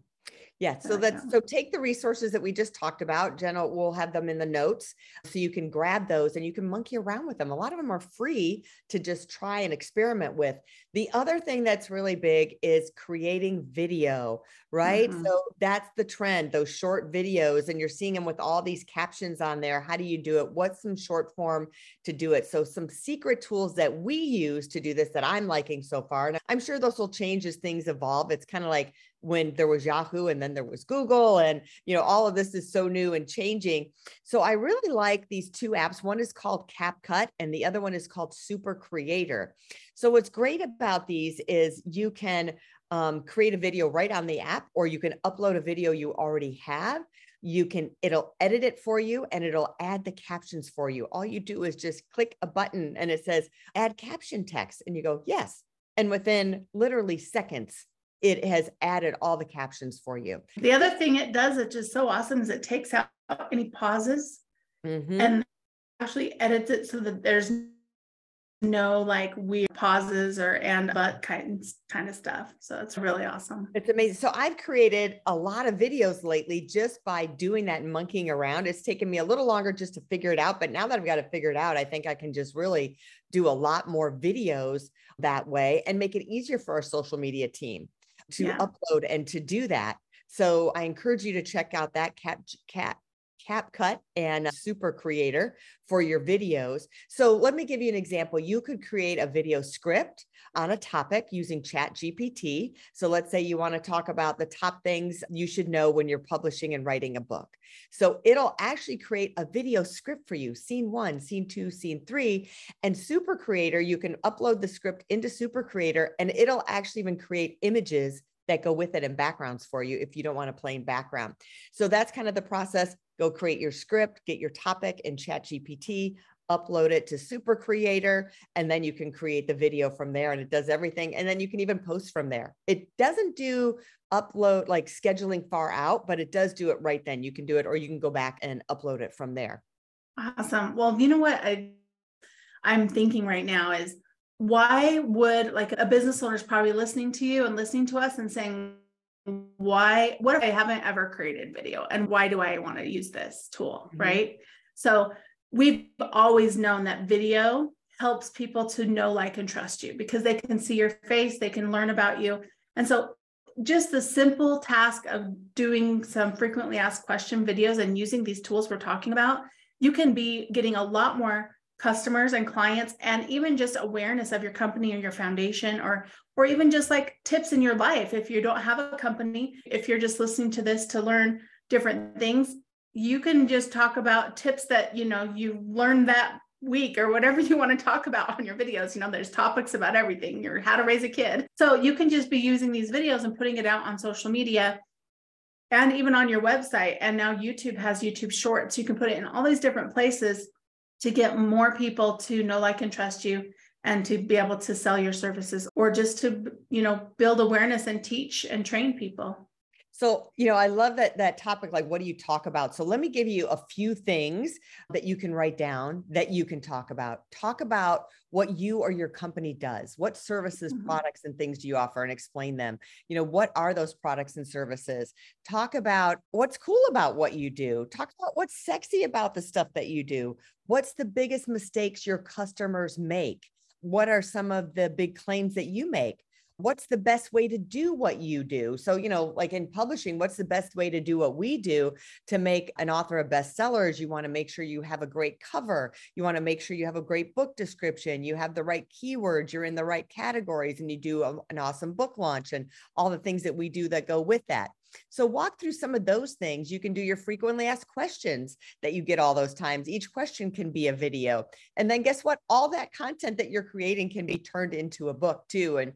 Yeah. 0.59 0.79
So 0.79 0.97
that's 0.97 1.31
so 1.31 1.39
take 1.39 1.71
the 1.71 1.79
resources 1.79 2.33
that 2.33 2.41
we 2.41 2.51
just 2.51 2.75
talked 2.75 3.03
about. 3.03 3.37
Jenna 3.37 3.67
will 3.67 3.93
have 3.93 4.15
them 4.15 4.31
in 4.31 4.39
the 4.39 4.47
notes 4.47 4.95
so 5.25 5.39
you 5.39 5.51
can 5.51 5.69
grab 5.69 6.09
those 6.09 6.37
and 6.37 6.47
you 6.47 6.53
can 6.53 6.67
monkey 6.67 6.97
around 6.97 7.27
with 7.27 7.37
them. 7.37 7.51
A 7.51 7.55
lot 7.55 7.73
of 7.73 7.79
them 7.79 7.91
are 7.91 8.01
free 8.01 8.65
to 8.89 8.99
just 8.99 9.29
try 9.29 9.61
and 9.61 9.73
experiment 9.73 10.35
with. 10.35 10.57
The 10.95 11.11
other 11.13 11.41
thing 11.41 11.63
that's 11.63 11.91
really 11.91 12.15
big 12.15 12.55
is 12.63 12.91
creating 12.97 13.67
video, 13.71 14.45
right? 14.73 15.11
Mm-hmm. 15.11 15.27
So 15.27 15.43
that's 15.61 15.91
the 15.95 16.05
trend, 16.05 16.53
those 16.53 16.75
short 16.75 17.13
videos, 17.13 17.69
and 17.69 17.79
you're 17.79 17.91
seeing 17.91 18.15
them 18.15 18.25
with 18.25 18.41
all 18.41 18.63
these 18.63 18.83
captions 18.85 19.43
on 19.43 19.61
there. 19.61 19.83
How 19.83 19.99
do 19.99 20.05
you 20.05 20.17
do 20.17 20.39
it? 20.39 20.51
What's 20.53 20.81
some 20.81 20.97
short 20.97 21.35
form 21.37 21.69
to 22.05 22.15
do 22.15 22.33
it? 22.33 22.47
So, 22.47 22.65
some 22.65 22.89
secret 22.89 23.43
tools 23.43 23.75
that 23.75 23.95
we 23.95 24.15
use 24.15 24.69
to 24.69 24.81
do 24.81 24.95
this 24.95 25.11
that 25.11 25.25
I'm 25.25 25.47
liking 25.47 25.83
so 25.83 26.01
far. 26.01 26.29
And 26.29 26.39
I'm 26.49 26.61
sure 26.61 26.79
those 26.79 26.99
will 26.99 27.11
change 27.11 27.45
as 27.45 27.57
things 27.57 27.89
evolve. 27.89 28.31
It's 28.31 28.47
kind 28.47 28.65
of 28.65 28.71
like 28.71 28.95
when 29.27 29.53
there 29.57 29.67
was 29.67 29.85
Yahoo 29.85 30.29
and 30.29 30.41
then 30.41 30.55
there 30.55 30.65
was 30.65 30.85
Google 30.85 31.39
and 31.39 31.61
you 31.85 31.95
know 31.97 32.03
all 32.03 32.29
of 32.29 32.37
this 32.37 32.55
is 32.55 32.71
so 32.71 32.87
new 32.87 33.15
and 33.15 33.29
changing. 33.29 33.91
So 34.23 34.41
I 34.41 34.53
really 34.53 34.93
like 34.93 35.29
these 35.29 35.51
two 35.51 35.71
apps. 35.71 36.03
One 36.03 36.21
is 36.21 36.33
called 36.33 36.71
CapCut 36.71 37.29
and 37.41 37.53
the 37.53 37.65
other 37.65 37.81
one 37.81 37.93
is 37.93 38.07
called 38.07 38.35
Super 38.35 38.75
Creator. 38.75 39.57
So 39.95 40.11
what's 40.11 40.29
great 40.29 40.63
about 40.63 41.09
these 41.09 41.41
is 41.49 41.83
you 41.85 42.13
can 42.13 42.53
um, 42.93 43.23
create 43.23 43.53
a 43.53 43.59
video 43.59 43.89
right 43.89 44.13
on 44.13 44.29
the 44.29 44.41
app 44.41 44.69
or 44.75 44.87
you 44.87 45.01
can 45.01 45.15
upload 45.25 45.57
a 45.57 45.61
video 45.61 45.91
you 45.91 46.15
already 46.15 46.61
have 46.65 47.03
you 47.43 47.67
can 47.67 47.91
it'll 48.01 48.35
edit 48.41 48.63
it 48.63 48.79
for 48.79 49.01
you 49.01 49.27
and 49.33 49.43
it'll 49.43 49.75
add 49.81 50.05
the 50.05 50.13
captions 50.13 50.71
for 50.71 50.89
you 50.89 51.07
all 51.07 51.25
you 51.25 51.41
do 51.41 51.65
is 51.65 51.75
just 51.75 52.09
click 52.11 52.37
a 52.43 52.47
button 52.47 52.97
and 52.97 53.11
it 53.11 53.25
says 53.25 53.49
add 53.75 53.97
caption 53.97 54.47
text 54.47 54.85
and 54.87 54.97
you 54.97 55.03
go 55.03 55.23
yes 55.27 55.65
and 55.97 56.11
within 56.11 56.67
literally 56.73 57.19
seconds 57.19 57.87
it 58.23 58.45
has 58.45 58.71
added 58.81 59.15
all 59.21 59.37
the 59.37 59.45
captions 59.45 60.01
for 60.05 60.17
you. 60.17 60.41
The 60.57 60.73
other 60.73 60.91
thing 60.91 61.17
it 61.17 61.33
does, 61.33 61.59
it's 61.59 61.75
just 61.75 61.93
so 61.93 62.09
awesome, 62.09 62.41
is 62.41 62.49
it 62.49 62.63
takes 62.63 62.95
out 62.95 63.09
any 63.53 63.71
pauses 63.71 64.41
mm-hmm. 64.87 65.21
and 65.21 65.45
actually 66.01 66.39
edits 66.41 66.71
it 66.71 66.87
so 66.87 67.01
that 67.01 67.23
there's 67.23 67.51
no 68.63 69.03
like 69.03 69.35
weird 69.37 69.69
pauses 69.75 70.39
or 70.39 70.55
and 70.57 70.91
but 70.95 71.21
kind 71.21 71.63
kind 71.91 72.09
of 72.09 72.15
stuff. 72.15 72.55
So 72.59 72.79
it's 72.81 72.97
really 72.97 73.25
awesome. 73.25 73.69
It's 73.75 73.91
amazing. 73.91 74.15
So 74.15 74.31
I've 74.35 74.57
created 74.57 75.21
a 75.27 75.35
lot 75.35 75.67
of 75.67 75.75
videos 75.75 76.25
lately 76.25 76.63
just 76.63 77.05
by 77.05 77.27
doing 77.27 77.67
that 77.67 77.85
monkeying 77.85 78.31
around. 78.31 78.67
It's 78.67 78.83
taken 78.83 79.11
me 79.11 79.19
a 79.19 79.25
little 79.25 79.47
longer 79.47 79.73
just 79.73 79.95
to 79.95 80.01
figure 80.09 80.33
it 80.33 80.39
out, 80.39 80.59
but 80.59 80.71
now 80.71 80.87
that 80.87 80.99
I've 80.99 81.05
got 81.05 81.19
it 81.19 81.29
figured 81.31 81.57
out, 81.57 81.77
I 81.77 81.85
think 81.85 82.07
I 82.07 82.15
can 82.15 82.33
just 82.33 82.55
really 82.55 82.99
do 83.31 83.47
a 83.47 83.51
lot 83.51 83.89
more 83.89 84.11
videos 84.11 84.85
that 85.19 85.47
way 85.47 85.83
and 85.87 85.99
make 85.99 86.15
it 86.15 86.27
easier 86.27 86.59
for 86.59 86.75
our 86.75 86.83
social 86.83 87.19
media 87.19 87.49
team 87.49 87.89
to 88.33 88.47
yeah. 88.47 88.59
upload 88.59 89.07
and 89.09 89.27
to 89.29 89.41
do 89.41 89.69
that. 89.69 89.99
So 90.29 90.73
I 90.75 90.83
encourage 90.83 91.25
you 91.25 91.35
to 91.35 91.43
check 91.43 91.75
out 91.75 91.95
that 91.95 92.17
cat 92.17 92.41
cat 92.69 92.99
CapCut 93.49 93.99
and 94.17 94.49
Super 94.53 94.93
Creator 94.93 95.57
for 95.89 96.03
your 96.03 96.21
videos. 96.21 96.85
So 97.09 97.37
let 97.37 97.55
me 97.55 97.65
give 97.65 97.81
you 97.81 97.89
an 97.89 97.95
example. 97.95 98.39
You 98.39 98.61
could 98.61 98.87
create 98.87 99.19
a 99.19 99.27
video 99.27 99.63
script 99.63 100.27
on 100.55 100.71
a 100.71 100.77
topic 100.77 101.29
using 101.31 101.63
Chat 101.63 101.95
GPT. 101.95 102.73
So 102.93 103.09
let's 103.09 103.31
say 103.31 103.41
you 103.41 103.59
want 103.59 103.75
to 103.75 103.81
talk 103.81 104.09
about 104.09 104.39
the 104.39 104.47
top 104.47 104.83
things 104.83 105.23
you 105.31 105.47
should 105.47 105.69
know 105.69 105.91
when 105.91 106.09
you're 106.09 106.19
publishing 106.19 106.75
and 106.75 106.85
writing 106.85 107.17
a 107.17 107.21
book. 107.21 107.49
So 107.91 108.21
it'll 108.25 108.55
actually 108.59 108.99
create 108.99 109.35
a 109.37 109.45
video 109.45 109.83
script 109.83 110.29
for 110.29 110.35
you, 110.35 110.55
scene 110.55 110.91
one, 110.91 111.21
scene 111.21 111.47
two, 111.49 111.71
scene 111.71 112.05
three. 112.07 112.51
And 112.83 112.97
Super 112.97 113.37
Creator, 113.37 113.81
you 113.81 113.99
can 113.99 114.15
upload 114.25 114.61
the 114.61 114.69
script 114.69 115.05
into 115.11 115.29
Super 115.29 115.63
Creator 115.63 116.15
and 116.19 116.31
it'll 116.31 116.65
actually 116.67 117.01
even 117.01 117.19
create 117.19 117.59
images 117.63 118.23
that 118.49 118.63
go 118.63 118.73
with 118.73 118.95
it 118.95 119.05
and 119.05 119.17
backgrounds 119.17 119.67
for 119.67 119.83
you 119.83 119.99
if 119.99 120.17
you 120.17 120.23
don't 120.23 120.37
want 120.37 120.51
a 120.51 120.53
plain 120.53 120.85
background. 120.85 121.35
So 121.73 121.89
that's 121.89 122.13
kind 122.13 122.29
of 122.29 122.35
the 122.35 122.43
process. 122.43 122.95
Go 123.19 123.31
create 123.31 123.61
your 123.61 123.73
script, 123.73 124.21
get 124.27 124.39
your 124.39 124.51
topic 124.51 125.01
in 125.05 125.17
Chat 125.17 125.45
GPT, 125.45 126.17
upload 126.51 126.91
it 126.91 127.07
to 127.09 127.19
Super 127.19 127.57
Creator, 127.57 128.31
and 128.55 128.71
then 128.71 128.85
you 128.85 128.93
can 128.93 129.13
create 129.13 129.49
the 129.49 129.55
video 129.55 129.91
from 129.91 130.13
there 130.13 130.33
and 130.33 130.41
it 130.41 130.51
does 130.51 130.69
everything. 130.69 131.17
And 131.17 131.27
then 131.27 131.41
you 131.41 131.49
can 131.49 131.61
even 131.61 131.79
post 131.79 132.13
from 132.13 132.29
there. 132.29 132.55
It 132.67 132.89
doesn't 132.97 133.37
do 133.37 133.79
upload 134.13 134.69
like 134.69 134.87
scheduling 134.87 135.49
far 135.49 135.71
out, 135.71 136.07
but 136.07 136.21
it 136.21 136.31
does 136.31 136.55
do 136.55 136.71
it 136.71 136.79
right 136.81 137.05
then. 137.05 137.23
You 137.23 137.33
can 137.33 137.47
do 137.47 137.59
it, 137.59 137.67
or 137.67 137.77
you 137.77 137.89
can 137.89 137.99
go 137.99 138.11
back 138.11 138.39
and 138.43 138.63
upload 138.71 139.01
it 139.01 139.15
from 139.15 139.35
there. 139.35 139.63
Awesome. 140.19 140.77
Well, 140.77 140.99
you 141.01 141.09
know 141.09 141.19
what 141.19 141.41
I, 141.43 141.73
I'm 142.63 142.89
thinking 142.89 143.27
right 143.27 143.45
now 143.45 143.73
is 143.73 143.97
why 144.39 144.99
would 144.99 145.53
like 145.53 145.73
a 145.73 145.87
business 145.87 146.23
owner 146.23 146.35
is 146.35 146.43
probably 146.43 146.73
listening 146.73 147.13
to 147.13 147.27
you 147.27 147.47
and 147.47 147.57
listening 147.57 147.87
to 147.87 147.99
us 147.99 148.19
and 148.19 148.31
saying 148.31 148.75
why 149.57 150.17
what 150.21 150.37
if 150.37 150.43
i 150.43 150.47
haven't 150.47 150.85
ever 150.85 151.11
created 151.11 151.55
video 151.55 151.87
and 151.91 152.09
why 152.09 152.29
do 152.29 152.41
i 152.41 152.59
want 152.59 152.77
to 152.77 152.87
use 152.87 153.11
this 153.11 153.49
tool 153.51 153.89
mm-hmm. 153.89 154.01
right 154.01 154.37
so 154.75 155.13
we've 155.51 155.87
always 156.13 156.57
known 156.57 156.85
that 156.85 157.09
video 157.09 157.71
helps 157.99 158.31
people 158.31 158.67
to 158.67 158.85
know 158.85 159.13
like 159.13 159.39
and 159.39 159.49
trust 159.49 159.83
you 159.83 159.95
because 159.97 160.23
they 160.23 160.35
can 160.35 160.59
see 160.59 160.77
your 160.77 160.91
face 160.91 161.39
they 161.39 161.51
can 161.51 161.73
learn 161.73 161.91
about 161.91 162.21
you 162.21 162.41
and 162.77 162.87
so 162.87 163.17
just 163.63 163.91
the 163.91 164.03
simple 164.03 164.59
task 164.59 165.07
of 165.07 165.55
doing 165.55 166.05
some 166.05 166.37
frequently 166.37 166.77
asked 166.77 167.07
question 167.07 167.47
videos 167.47 167.79
and 167.79 167.97
using 167.97 168.23
these 168.23 168.43
tools 168.43 168.69
we're 168.69 168.77
talking 168.77 169.13
about, 169.13 169.41
you 169.81 169.93
can 169.93 170.13
be 170.13 170.49
getting 170.53 170.77
a 170.77 170.83
lot 170.83 171.19
more 171.19 171.56
customers 171.79 172.33
and 172.33 172.47
clients 172.47 172.95
and 173.01 173.29
even 173.29 173.57
just 173.57 173.77
awareness 173.79 174.33
of 174.33 174.43
your 174.43 174.53
company 174.53 174.95
or 174.95 174.99
your 174.99 175.13
foundation 175.13 175.81
or 175.81 176.07
or 176.37 176.45
even 176.45 176.71
just 176.71 176.91
like 176.91 177.19
tips 177.25 177.53
in 177.53 177.63
your 177.63 177.75
life. 177.75 178.13
If 178.13 178.31
you 178.31 178.41
don't 178.41 178.61
have 178.61 178.79
a 178.79 178.97
company 178.97 179.55
if 179.67 179.89
you're 179.89 179.99
just 179.99 180.21
listening 180.21 180.51
to 180.53 180.63
this 180.63 180.87
to 180.87 181.03
learn 181.03 181.41
different 181.69 182.19
things 182.19 182.55
you 182.99 183.21
can 183.21 183.47
just 183.47 183.73
talk 183.73 183.99
about 183.99 184.39
tips 184.39 184.65
that 184.65 184.97
you 184.97 185.05
know 185.05 185.31
you 185.37 185.63
learned 185.69 186.09
that 186.09 186.39
week 186.63 186.97
or 186.97 187.13
whatever 187.13 187.41
you 187.43 187.57
want 187.57 187.79
to 187.79 187.85
talk 187.85 188.07
about 188.07 188.39
on 188.39 188.47
your 188.47 188.55
videos. 188.55 188.95
You 188.95 189.03
know 189.03 189.11
there's 189.11 189.31
topics 189.31 189.75
about 189.75 189.95
everything 189.95 190.43
your 190.43 190.61
how 190.61 190.77
to 190.77 190.83
raise 190.83 191.05
a 191.05 191.09
kid. 191.09 191.47
So 191.59 191.75
you 191.75 191.93
can 191.93 192.09
just 192.09 192.31
be 192.31 192.39
using 192.39 192.73
these 192.73 192.91
videos 192.91 193.25
and 193.25 193.37
putting 193.37 193.59
it 193.59 193.67
out 193.67 193.85
on 193.85 193.99
social 193.99 194.31
media 194.31 194.81
and 195.71 195.93
even 195.93 196.15
on 196.15 196.31
your 196.31 196.41
website. 196.41 196.97
And 197.03 197.19
now 197.19 197.35
youtube 197.35 197.77
has 197.77 198.01
youtube 198.01 198.33
shorts. 198.33 198.79
You 198.79 198.85
can 198.85 198.97
put 198.97 199.11
it 199.11 199.19
in 199.19 199.27
all 199.27 199.43
these 199.43 199.61
different 199.61 199.93
places 199.93 200.49
to 201.01 201.11
get 201.11 201.39
more 201.39 201.77
people 201.77 202.17
to 202.17 202.43
know 202.43 202.59
like 202.59 202.83
and 202.83 202.93
trust 202.93 203.25
you 203.25 203.53
and 203.85 204.05
to 204.05 204.19
be 204.19 204.37
able 204.37 204.59
to 204.59 204.75
sell 204.75 204.99
your 204.99 205.13
services 205.13 205.69
or 205.77 205.91
just 205.91 206.19
to 206.19 206.53
you 206.71 206.83
know 206.83 207.09
build 207.19 207.41
awareness 207.41 207.87
and 207.87 208.03
teach 208.03 208.45
and 208.45 208.65
train 208.65 208.99
people 208.99 209.49
so, 209.99 210.31
you 210.37 210.45
know, 210.45 210.57
I 210.57 210.67
love 210.67 210.97
that 210.97 211.17
that 211.17 211.39
topic 211.39 211.73
like 211.73 211.87
what 211.87 212.03
do 212.03 212.07
you 212.07 212.15
talk 212.15 212.45
about? 212.45 212.75
So, 212.75 212.85
let 212.85 213.01
me 213.01 213.09
give 213.09 213.27
you 213.27 213.47
a 213.47 213.57
few 213.57 213.95
things 213.95 214.59
that 214.91 215.05
you 215.05 215.17
can 215.17 215.33
write 215.33 215.57
down 215.57 216.05
that 216.11 216.31
you 216.31 216.45
can 216.45 216.61
talk 216.61 216.91
about. 216.91 217.23
Talk 217.33 217.63
about 217.63 218.05
what 218.29 218.59
you 218.59 218.81
or 218.81 218.91
your 218.91 219.09
company 219.09 219.55
does. 219.55 219.95
What 219.97 220.19
services, 220.19 220.75
mm-hmm. 220.75 220.85
products 220.85 221.23
and 221.25 221.35
things 221.39 221.57
do 221.61 221.69
you 221.69 221.79
offer 221.79 222.03
and 222.03 222.13
explain 222.13 222.59
them? 222.59 222.79
You 223.09 223.17
know, 223.17 223.23
what 223.23 223.53
are 223.57 223.73
those 223.73 223.95
products 223.95 224.37
and 224.37 224.47
services? 224.47 225.15
Talk 225.49 225.75
about 225.75 226.19
what's 226.31 226.59
cool 226.59 226.83
about 226.91 227.17
what 227.17 227.33
you 227.33 227.49
do. 227.49 227.87
Talk 227.91 228.13
about 228.21 228.33
what's 228.37 228.67
sexy 228.67 229.05
about 229.05 229.33
the 229.33 229.41
stuff 229.41 229.69
that 229.75 229.89
you 229.89 230.05
do. 230.05 230.37
What's 230.67 230.93
the 230.93 231.07
biggest 231.07 231.49
mistakes 231.49 232.07
your 232.07 232.19
customers 232.19 232.99
make? 232.99 233.49
What 233.81 234.11
are 234.11 234.21
some 234.21 234.53
of 234.53 234.75
the 234.75 234.91
big 234.91 235.17
claims 235.17 235.55
that 235.55 235.69
you 235.69 235.91
make? 235.91 236.23
What's 236.59 236.87
the 236.87 236.97
best 236.97 237.33
way 237.33 237.49
to 237.49 237.59
do 237.59 237.93
what 237.93 238.19
you 238.21 238.43
do? 238.43 238.77
So 238.77 238.97
you 238.97 239.09
know 239.09 239.33
like 239.37 239.53
in 239.53 239.67
publishing 239.69 240.19
what's 240.19 240.37
the 240.37 240.45
best 240.45 240.75
way 240.75 240.91
to 240.91 241.01
do 241.01 241.19
what 241.19 241.37
we 241.37 241.59
do 241.59 241.93
to 242.29 242.39
make 242.39 242.73
an 242.79 242.91
author 242.91 243.19
a 243.19 243.29
bestseller 243.29 243.89
is 243.89 244.01
you 244.01 244.09
want 244.09 244.25
to 244.25 244.31
make 244.31 244.49
sure 244.49 244.65
you 244.65 244.83
have 244.83 245.03
a 245.03 245.07
great 245.07 245.41
cover. 245.41 245.93
You 246.15 246.23
want 246.23 246.37
to 246.37 246.43
make 246.43 246.61
sure 246.61 246.77
you 246.77 246.87
have 246.87 246.97
a 246.97 247.03
great 247.03 247.35
book 247.35 247.57
description. 247.57 248.25
You 248.25 248.37
have 248.37 248.55
the 248.55 248.65
right 248.65 248.87
keywords. 248.91 249.53
You're 249.53 249.65
in 249.65 249.75
the 249.75 249.85
right 249.85 250.09
categories 250.09 250.81
and 250.81 250.91
you 250.91 250.99
do 250.99 251.23
a, 251.23 251.39
an 251.51 251.59
awesome 251.59 251.93
book 251.93 252.19
launch 252.19 252.53
and 252.53 252.67
all 252.97 253.11
the 253.11 253.19
things 253.19 253.43
that 253.43 253.57
we 253.57 253.69
do 253.69 253.89
that 253.89 254.09
go 254.09 254.21
with 254.21 254.43
that 254.49 254.71
so 255.09 255.27
walk 255.27 255.61
through 255.61 255.73
some 255.73 255.95
of 255.95 256.05
those 256.05 256.35
things. 256.35 256.71
You 256.71 256.81
can 256.81 256.93
do 256.93 257.01
your 257.01 257.17
frequently 257.17 257.67
asked 257.67 257.89
questions 257.89 258.57
that 258.83 258.93
you 258.93 259.03
get 259.03 259.19
all 259.19 259.35
those 259.35 259.55
times. 259.55 259.89
Each 259.89 260.13
question 260.13 260.51
can 260.51 260.71
be 260.71 260.89
a 260.89 260.93
video. 260.93 261.45
And 261.77 261.91
then 261.91 262.03
guess 262.03 262.23
what? 262.23 262.39
All 262.49 262.71
that 262.71 262.93
content 262.93 263.39
that 263.39 263.51
you're 263.51 263.63
creating 263.63 264.11
can 264.11 264.27
be 264.27 264.39
turned 264.39 264.75
into 264.75 265.09
a 265.09 265.15
book 265.15 265.45
too. 265.49 265.79
And 265.79 265.93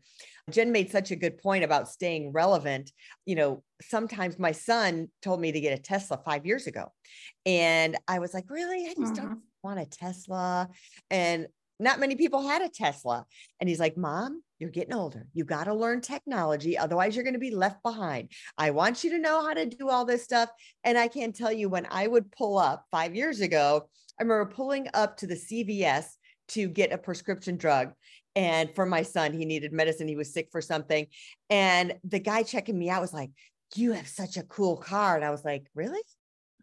Jenn 0.50 0.72
made 0.72 0.90
such 0.90 1.10
a 1.10 1.16
good 1.16 1.38
point 1.38 1.64
about 1.64 1.88
staying 1.88 2.32
relevant. 2.32 2.90
You 3.26 3.36
know, 3.36 3.62
sometimes 3.82 4.38
my 4.38 4.52
son 4.52 5.08
told 5.22 5.40
me 5.40 5.52
to 5.52 5.60
get 5.60 5.78
a 5.78 5.82
Tesla 5.82 6.20
five 6.24 6.46
years 6.46 6.66
ago. 6.66 6.92
And 7.46 7.96
I 8.08 8.18
was 8.18 8.34
like, 8.34 8.50
really? 8.50 8.86
I 8.86 8.94
just 8.98 9.14
don't 9.14 9.26
mm-hmm. 9.26 9.38
want 9.62 9.80
a 9.80 9.86
Tesla. 9.86 10.68
And 11.10 11.46
not 11.78 12.00
many 12.00 12.16
people 12.16 12.46
had 12.46 12.62
a 12.62 12.68
Tesla. 12.68 13.24
And 13.58 13.68
he's 13.68 13.80
like, 13.80 13.96
Mom, 13.96 14.42
you're 14.60 14.70
getting 14.70 14.92
older. 14.92 15.26
You 15.32 15.44
got 15.44 15.64
to 15.64 15.74
learn 15.74 16.02
technology. 16.02 16.76
Otherwise, 16.76 17.16
you're 17.16 17.24
going 17.24 17.34
to 17.34 17.40
be 17.40 17.54
left 17.54 17.82
behind. 17.82 18.30
I 18.58 18.70
want 18.70 19.02
you 19.02 19.10
to 19.10 19.18
know 19.18 19.42
how 19.42 19.54
to 19.54 19.66
do 19.66 19.88
all 19.88 20.04
this 20.04 20.22
stuff. 20.22 20.50
And 20.84 20.98
I 20.98 21.08
can 21.08 21.32
tell 21.32 21.50
you 21.50 21.68
when 21.68 21.86
I 21.90 22.06
would 22.06 22.30
pull 22.30 22.58
up 22.58 22.84
five 22.90 23.16
years 23.16 23.40
ago, 23.40 23.88
I 24.20 24.22
remember 24.22 24.52
pulling 24.52 24.86
up 24.92 25.16
to 25.18 25.26
the 25.26 25.34
CVS 25.34 26.04
to 26.48 26.68
get 26.68 26.92
a 26.92 26.98
prescription 26.98 27.56
drug. 27.56 27.92
And 28.36 28.72
for 28.74 28.84
my 28.84 29.02
son, 29.02 29.32
he 29.32 29.46
needed 29.46 29.72
medicine. 29.72 30.06
He 30.06 30.16
was 30.16 30.32
sick 30.32 30.48
for 30.52 30.60
something. 30.60 31.06
And 31.48 31.94
the 32.04 32.20
guy 32.20 32.42
checking 32.42 32.78
me 32.78 32.90
out 32.90 33.00
was 33.00 33.14
like, 33.14 33.30
You 33.74 33.92
have 33.92 34.06
such 34.06 34.36
a 34.36 34.42
cool 34.42 34.76
car. 34.76 35.16
And 35.16 35.24
I 35.24 35.30
was 35.30 35.44
like, 35.44 35.66
Really? 35.74 36.02